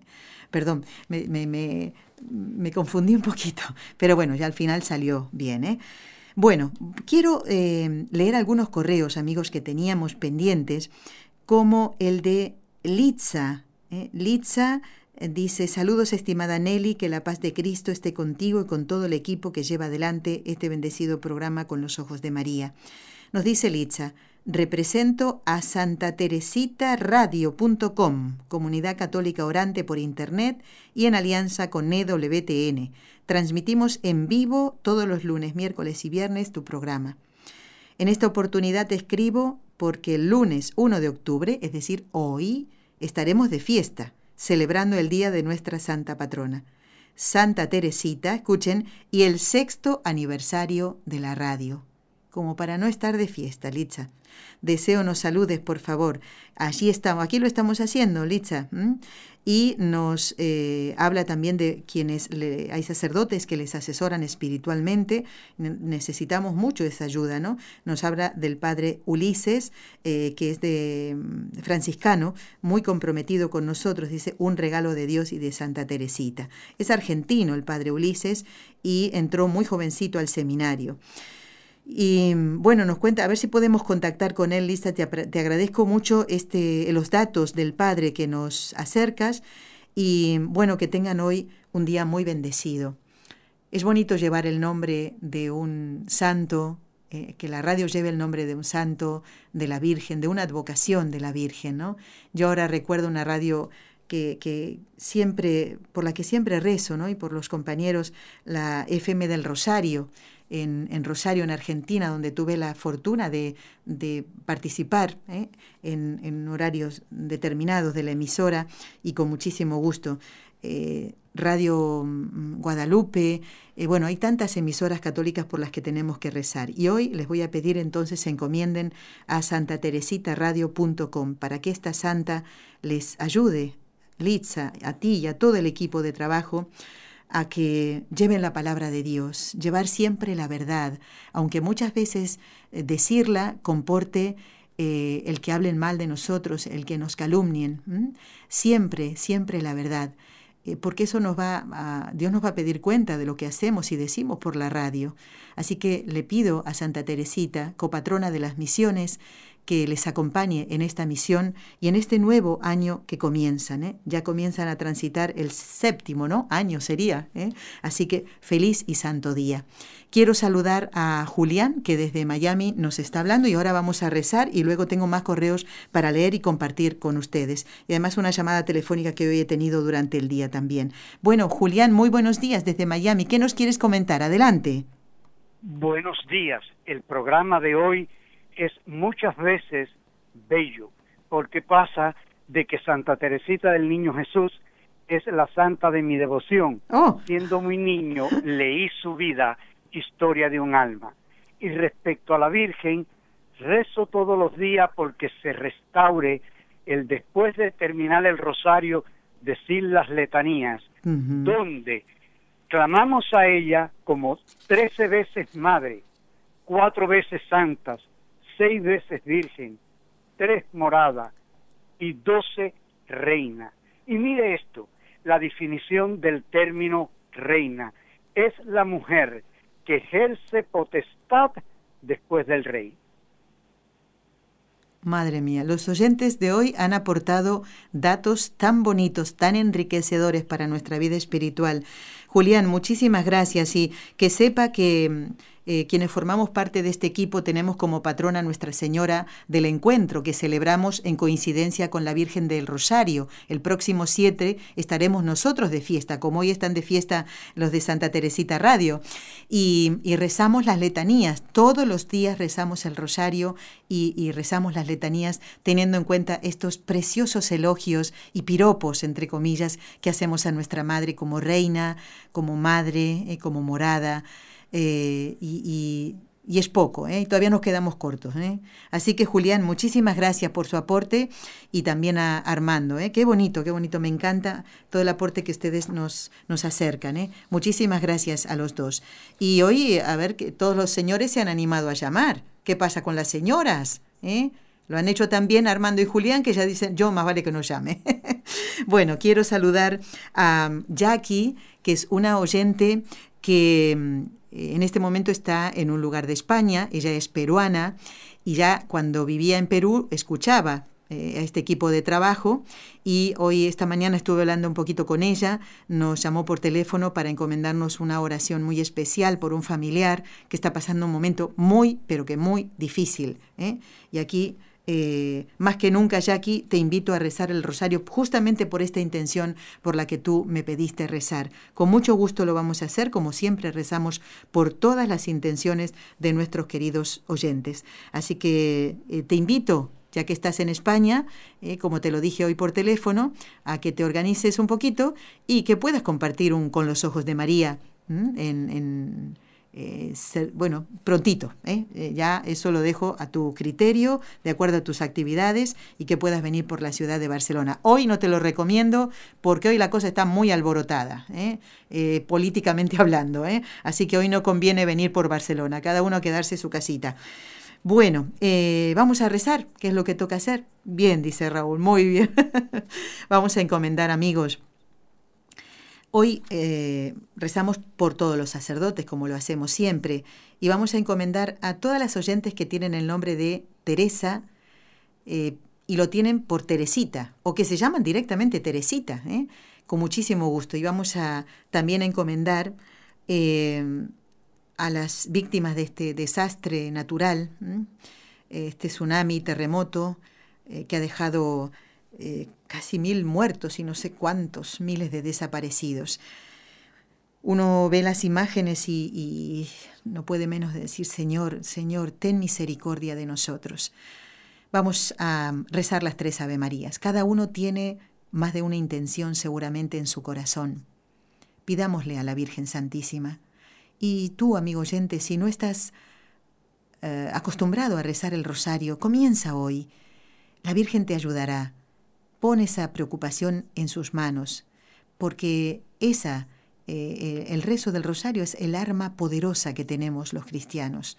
[0.51, 3.63] Perdón, me, me, confundí un poquito,
[3.97, 5.65] pero bueno, ya al final salió bien.
[5.65, 5.79] ¿eh?
[6.35, 6.73] Bueno,
[7.07, 10.91] quiero eh, leer algunos correos, amigos, que teníamos pendientes,
[11.47, 13.65] como el de Litza.
[14.13, 14.81] Litza
[15.31, 19.13] Dice, saludos estimada Nelly, que la paz de Cristo esté contigo y con todo el
[19.13, 22.75] equipo que lleva adelante este bendecido programa con los ojos de María.
[23.31, 24.15] Nos dice Litza,
[24.47, 30.61] represento a Santa Teresita Radio.com, comunidad católica orante por internet
[30.93, 32.91] y en alianza con EWTN.
[33.25, 37.17] Transmitimos en vivo todos los lunes, miércoles y viernes tu programa.
[37.99, 42.67] En esta oportunidad te escribo porque el lunes 1 de octubre, es decir, hoy,
[42.99, 46.65] estaremos de fiesta celebrando el día de nuestra santa patrona,
[47.15, 51.85] Santa Teresita, escuchen, y el sexto aniversario de la radio.
[52.31, 54.09] Como para no estar de fiesta, Litza.
[54.63, 56.21] Deseo nos saludes, por favor.
[56.57, 58.69] Allí estamos, aquí lo estamos haciendo, Litza
[59.45, 62.29] y nos eh, habla también de quienes
[62.71, 65.25] hay sacerdotes que les asesoran espiritualmente.
[65.59, 67.59] Necesitamos mucho esa ayuda, ¿no?
[67.85, 69.73] Nos habla del padre Ulises,
[70.05, 75.39] eh, que es mm, franciscano, muy comprometido con nosotros, dice, un regalo de Dios y
[75.39, 76.49] de Santa Teresita.
[76.79, 78.45] Es argentino el padre Ulises
[78.83, 80.99] y entró muy jovencito al seminario.
[81.85, 86.27] Y bueno, nos cuenta, a ver si podemos contactar con él, Lisa, te, agradezco mucho
[86.29, 89.43] este, los datos del Padre que nos acercas
[89.95, 92.97] y bueno, que tengan hoy un día muy bendecido.
[93.73, 96.79] Es bonito llevar el nombre de un santo,
[97.11, 99.23] eh, que la radio lleve el nombre de un santo,
[99.53, 101.97] de la Virgen, de una advocación de la Virgen, ¿no?
[102.33, 103.71] Yo ahora recuerdo una radio
[104.09, 107.09] que, que, siempre, por la que siempre rezo, ¿no?
[107.09, 108.13] Y por los compañeros,
[108.45, 110.09] la FM del Rosario,
[110.53, 113.57] en, Rosario, en Argentina, donde tuve la fortuna de,
[114.45, 115.49] participar ¿eh?
[115.83, 118.67] en, horarios determinados de la emisora
[119.03, 120.19] y con muchísimo gusto.
[120.63, 123.41] Eh, Radio mm, Guadalupe,
[123.77, 126.69] eh, bueno, hay tantas emisoras católicas por las que tenemos que rezar.
[126.79, 128.93] Y hoy les voy a pedir entonces se encomienden
[129.27, 132.45] a santateresitaradio.com para que esta santa
[132.83, 133.75] les ayude,
[134.19, 136.69] Litza, a ti y a todo el equipo de trabajo,
[137.33, 140.99] a que lleven la palabra de Dios, llevar siempre la verdad,
[141.33, 142.39] aunque muchas veces
[142.71, 144.37] eh, decirla comporte
[144.77, 148.17] eh, el que hablen mal de nosotros, el que nos calumnien,
[148.49, 150.15] siempre, siempre la verdad,
[150.65, 153.47] eh, porque eso nos va a, Dios nos va a pedir cuenta de lo que
[153.47, 155.17] hacemos y decimos por la radio.
[155.57, 159.21] Así que le pido a Santa Teresita, copatrona de las misiones,
[159.65, 163.85] que les acompañe en esta misión y en este nuevo año que comienzan.
[163.85, 163.97] ¿eh?
[164.05, 166.47] Ya comienzan a transitar el séptimo ¿no?
[166.51, 167.29] año sería.
[167.35, 167.51] ¿eh?
[167.81, 169.65] Así que feliz y santo día.
[170.11, 174.49] Quiero saludar a Julián, que desde Miami nos está hablando y ahora vamos a rezar
[174.53, 177.67] y luego tengo más correos para leer y compartir con ustedes.
[177.89, 180.93] Y además una llamada telefónica que hoy he tenido durante el día también.
[181.23, 183.25] Bueno, Julián, muy buenos días desde Miami.
[183.25, 184.23] ¿Qué nos quieres comentar?
[184.23, 184.85] Adelante.
[185.63, 186.63] Buenos días.
[186.85, 188.09] El programa de hoy
[188.57, 189.89] es muchas veces
[190.49, 190.91] bello,
[191.29, 192.15] porque pasa
[192.49, 194.53] de que Santa Teresita del Niño Jesús
[195.09, 196.81] es la santa de mi devoción.
[196.91, 197.21] Oh.
[197.25, 199.59] Siendo muy niño, leí su vida,
[199.91, 201.13] historia de un alma.
[201.61, 203.07] Y respecto a la Virgen,
[203.59, 206.41] rezo todos los días porque se restaure
[206.87, 209.05] el después de terminar el rosario,
[209.41, 212.05] decir las letanías, donde
[212.69, 216.03] clamamos a ella como trece veces madre,
[216.65, 218.01] cuatro veces santas,
[218.63, 219.77] seis veces virgen,
[220.37, 221.33] tres morada
[221.99, 222.75] y doce
[223.09, 223.73] reina.
[224.07, 224.89] Y mire esto,
[225.25, 227.93] la definición del término reina
[228.37, 229.43] es la mujer
[229.85, 231.51] que ejerce potestad
[232.03, 232.95] después del rey.
[235.03, 240.99] Madre mía, los oyentes de hoy han aportado datos tan bonitos, tan enriquecedores para nuestra
[240.99, 241.83] vida espiritual.
[242.29, 245.31] Julián, muchísimas gracias y que sepa que
[245.65, 250.33] eh, quienes formamos parte de este equipo tenemos como patrona Nuestra Señora del Encuentro, que
[250.33, 253.29] celebramos en coincidencia con la Virgen del Rosario.
[253.49, 258.11] El próximo 7 estaremos nosotros de fiesta, como hoy están de fiesta los de Santa
[258.11, 259.01] Teresita Radio.
[259.49, 261.43] Y, rezamos las letanías.
[261.53, 263.55] Todos los días rezamos el Rosario
[263.89, 270.11] y, rezamos las letanías teniendo en cuenta estos preciosos elogios y piropos, entre comillas, que
[270.11, 271.97] hacemos a nuestra Madre como reina,
[272.33, 274.25] como madre, eh, como morada.
[274.73, 276.17] Eh, y,
[276.49, 277.25] es poco, ¿eh?
[277.27, 278.35] todavía nos quedamos cortos.
[278.37, 278.59] ¿eh?
[278.91, 281.31] Así que Julián, muchísimas gracias por su aporte
[281.71, 282.99] y también a Armando.
[282.99, 283.13] ¿eh?
[283.13, 287.17] Qué bonito, qué bonito, me encanta todo el aporte que ustedes nos, nos acercan.
[287.17, 287.31] ¿eh?
[287.51, 289.03] Muchísimas gracias a los dos.
[289.39, 292.43] Y hoy, a ver, que todos los señores se han animado a llamar.
[292.65, 294.01] ¿Qué pasa con las señoras?
[294.89, 297.61] Lo han hecho también Armando y Julián, que ya dicen, yo más vale que no
[297.61, 298.03] llame.
[298.87, 300.01] bueno, quiero saludar
[300.35, 303.03] a Jackie, que es una oyente
[303.41, 307.97] que en este momento está en un lugar de España, ella es peruana
[308.45, 312.65] y ya cuando vivía en Perú escuchaba eh, a este equipo de trabajo
[313.05, 317.29] y hoy esta mañana estuve hablando un poquito con ella, nos llamó por teléfono para
[317.29, 322.25] encomendarnos una oración muy especial por un familiar que está pasando un momento muy, pero
[322.25, 323.39] que muy difícil.
[323.59, 323.79] ¿eh?
[324.11, 324.57] Y aquí
[324.87, 329.55] eh, más que nunca, Jackie, te invito a rezar el rosario justamente por esta intención
[329.81, 331.51] por la que tú me pediste rezar.
[331.75, 334.21] Con mucho gusto lo vamos a hacer, como siempre rezamos
[334.51, 337.85] por todas las intenciones de nuestros queridos oyentes.
[338.11, 341.27] Así que eh, te invito ya que estás en España,
[341.63, 343.33] eh, como te lo dije hoy por teléfono,
[343.65, 345.15] a que te organices un poquito
[345.47, 347.79] y que puedas compartir un con los ojos de María
[348.09, 349.39] en
[349.75, 350.13] eh,
[350.53, 351.87] bueno, prontito, ¿eh?
[351.95, 352.13] ¿eh?
[352.15, 356.43] ya eso lo dejo a tu criterio, de acuerdo a tus actividades y que puedas
[356.43, 357.79] venir por la ciudad de Barcelona.
[357.81, 359.11] Hoy no te lo recomiendo
[359.41, 361.59] porque hoy la cosa está muy alborotada, ¿eh?
[362.27, 363.45] políticamente hablando,
[363.83, 367.17] así que hoy no conviene venir por Barcelona, cada uno a quedarse en su casita.
[367.83, 368.29] Bueno,
[368.95, 370.67] vamos a rezar, ¿qué es lo que toca hacer?
[370.85, 372.35] Bien, dice Raúl, muy bien.
[373.29, 374.61] vamos a encomendar amigos
[376.15, 380.25] Hoy eh, rezamos por todos los sacerdotes, como lo hacemos siempre,
[380.61, 384.43] y vamos a encomendar a todas las oyentes que tienen el nombre de Teresa
[385.25, 385.57] eh,
[385.87, 389.47] y lo tienen por Teresita, o que se llaman directamente Teresita, ¿eh?
[389.87, 390.77] con muchísimo gusto.
[390.77, 392.75] Y vamos a también a encomendar
[394.77, 397.49] a las víctimas de este desastre natural,
[398.51, 400.19] este tsunami, terremoto,
[400.87, 401.73] que ha dejado
[402.73, 406.21] casi mil muertos y no sé cuántos miles de desaparecidos.
[407.43, 409.69] Uno ve las imágenes y,
[410.05, 413.93] no puede menos de decir, Señor, Señor, ten misericordia de nosotros.
[414.73, 416.99] Vamos a rezar las tres Ave Marías.
[416.99, 417.99] Cada uno tiene
[418.31, 420.87] más de una intención seguramente en su corazón.
[421.67, 423.39] Pidámosle a la Virgen Santísima.
[423.99, 425.93] Y tú, amigo oyente, si no estás
[427.03, 429.91] eh, acostumbrado a rezar el rosario, comienza hoy.
[430.63, 431.75] La Virgen te ayudará
[432.43, 434.65] pon esa preocupación en sus manos,
[435.17, 436.49] porque esa,
[436.89, 441.19] eh, eh, el rezo del rosario es el arma poderosa que tenemos los cristianos.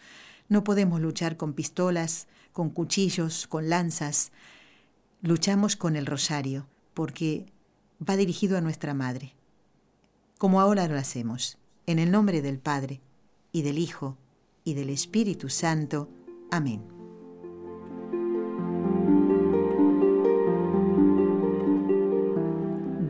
[0.49, 4.33] No podemos luchar con pistolas, con cuchillos, con lanzas.
[5.21, 7.45] Luchamos con el rosario, porque
[7.97, 9.33] va dirigido a nuestra Madre.
[10.37, 11.57] Como ahora lo hacemos,
[11.87, 12.99] en el nombre del Padre,
[13.53, 14.17] y del Hijo,
[14.65, 16.09] y del Espíritu Santo.
[16.51, 16.92] Amén.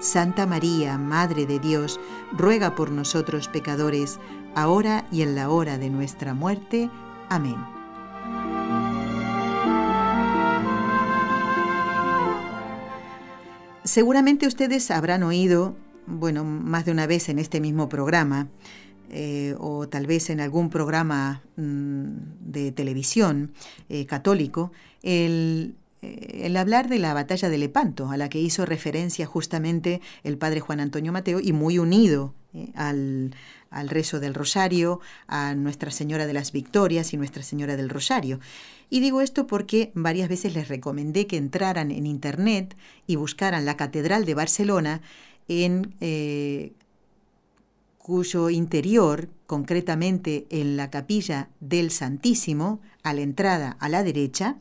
[0.00, 2.00] Santa María, Madre de Dios,
[2.32, 4.18] ruega por nosotros pecadores,
[4.54, 6.90] ahora y en la hora de nuestra muerte.
[7.28, 7.56] Amén.
[13.84, 15.76] Seguramente ustedes habrán oído,
[16.06, 18.48] bueno, más de una vez en este mismo programa,
[19.10, 23.52] eh, o tal vez en algún programa mm, de televisión
[23.88, 24.72] eh, católico,
[25.02, 25.76] el,
[26.32, 30.60] el, hablar de la batalla de Lepanto, a la que hizo referencia justamente el padre
[30.60, 32.34] Juan Antonio Mateo y muy unido
[32.74, 33.34] al,
[33.70, 38.40] al rezo del rosario, a Nuestra Señora de las Victorias y Nuestra Señora del Rosario.
[38.88, 42.76] Y digo esto porque varias veces les recomendé que entraran en Internet
[43.06, 45.00] y buscaran la Catedral de Barcelona
[45.48, 45.94] en
[48.06, 54.58] cuyo interior, concretamente en la capilla del Santísimo, a la entrada a la derecha,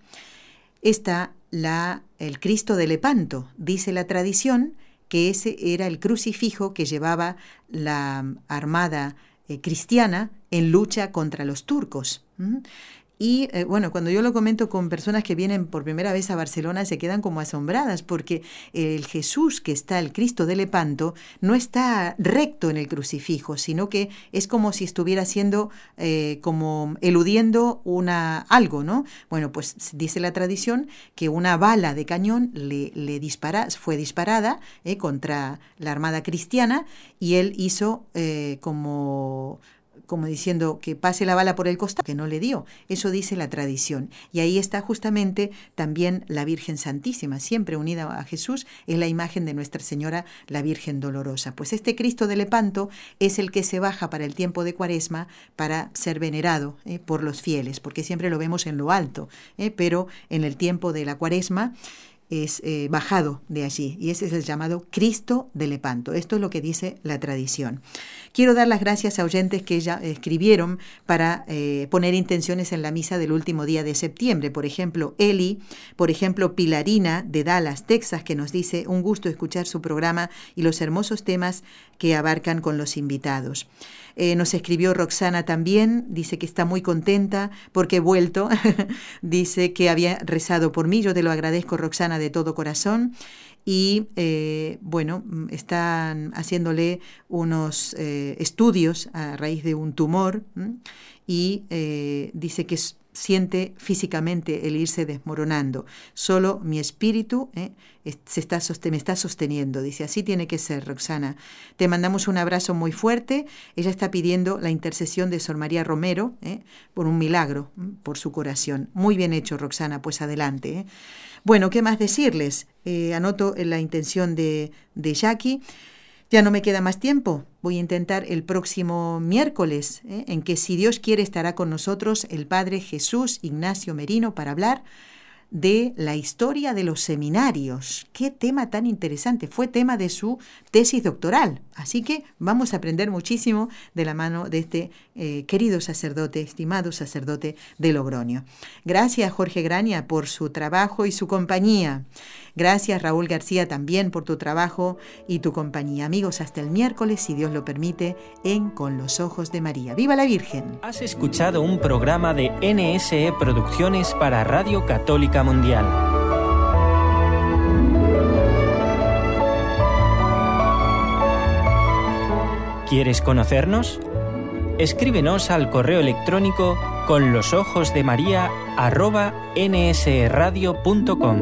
[0.81, 3.49] está la, el Cristo de Lepanto.
[3.57, 4.75] Dice la tradición
[5.07, 7.37] que ese era el crucifijo que llevaba
[7.69, 9.15] la armada
[9.47, 12.25] eh, cristiana en lucha contra los turcos.
[13.17, 16.35] Y eh, bueno, cuando yo lo comento con personas que vienen por primera vez a
[16.35, 18.41] Barcelona, se quedan como asombradas porque
[18.73, 23.87] el Jesús que está, el Cristo de Lepanto, no está recto en el crucifijo, sino
[23.89, 29.05] que es como si estuviera haciendo, eh, como eludiendo una, algo, ¿no?
[29.29, 34.59] Bueno, pues dice la tradición que una bala de cañón le, le dispara, fue disparada
[34.83, 36.85] eh, contra la armada cristiana
[37.19, 38.05] y él hizo
[38.59, 39.59] como
[40.05, 42.65] como diciendo que pase la bala por el costado, que no le dio.
[42.89, 44.09] Eso dice la tradición.
[44.31, 49.45] Y ahí está justamente también la Virgen Santísima, siempre unida a Jesús, es la imagen
[49.45, 51.55] de Nuestra Señora, la Virgen Dolorosa.
[51.55, 52.89] Pues este Cristo de Lepanto
[53.19, 57.23] es el que se baja para el tiempo de Cuaresma para ser venerado eh, por
[57.23, 61.05] los fieles, porque siempre lo vemos en lo alto, eh, pero en el tiempo de
[61.05, 61.73] la Cuaresma
[62.29, 66.13] es eh, bajado de allí y ese es el llamado Cristo de Lepanto.
[66.13, 67.81] Esto es lo que dice la tradición.
[68.35, 72.91] Quiero dar las gracias a oyentes que ya escribieron para eh, poner intenciones en la
[72.91, 74.51] misa del último día de septiembre.
[74.51, 75.59] Por ejemplo, Eli,
[75.95, 80.63] por ejemplo, Pilarina de Dallas, Texas, que nos dice un gusto escuchar su programa y
[80.63, 81.63] los hermosos temas
[81.97, 83.69] que abarcan con los invitados.
[84.17, 88.49] Eh, nos escribió Roxana también, dice que está muy contenta porque he vuelto,
[89.21, 93.13] dice que había rezado por mí, yo te lo agradezco Roxana de todo corazón
[93.65, 100.43] y eh, bueno, mm, están haciéndole unos eh, estudios a raíz de un tumor
[101.27, 101.63] y
[102.33, 102.77] dice que
[103.15, 105.85] siente físicamente el irse desmoronando.
[106.13, 107.71] Solo mi espíritu eh,
[108.25, 108.59] se está
[108.91, 109.81] me está sosteniendo.
[109.81, 111.37] Dice, así tiene que ser, Roxana.
[111.77, 113.45] Te mandamos un abrazo muy fuerte.
[113.75, 116.61] Ella está pidiendo la intercesión de Sor María Romero eh,
[116.93, 117.71] por un milagro,
[118.03, 118.89] por su corazón.
[118.93, 120.79] Muy bien hecho, Roxana, pues adelante.
[120.79, 120.85] Eh.
[121.45, 122.65] Bueno, ¿qué más decirles?
[123.13, 125.61] anoto la intención de, de Jackie.
[126.31, 127.45] Ya no me queda más tiempo.
[127.61, 130.25] Voy a intentar el próximo miércoles, ¿eh?
[130.27, 134.83] en que si Dios quiere estará con nosotros el Padre Jesús Ignacio Merino para hablar
[135.55, 138.07] de la historia de los seminarios.
[138.11, 139.47] Qué tema tan interesante.
[139.47, 140.37] Fue tema de su
[140.69, 141.61] tesis doctoral.
[141.75, 146.91] Así que vamos a aprender muchísimo de la mano de este eh, querido sacerdote, estimado
[146.91, 148.43] sacerdote de Logroño.
[148.83, 152.03] Gracias Jorge Graña por su trabajo y su compañía.
[152.55, 154.97] Gracias Raúl García también por tu trabajo
[155.27, 156.05] y tu compañía.
[156.05, 159.93] Amigos, hasta el miércoles, si Dios lo permite, en Con los Ojos de María.
[159.93, 160.79] ¡Viva la Virgen!
[160.81, 165.85] Has escuchado un programa de NSE Producciones para Radio Católica Mundial.
[172.89, 173.99] ¿Quieres conocernos?
[174.77, 176.77] Escríbenos al correo electrónico
[177.07, 181.41] con los ojos de María arroba nsradio.com.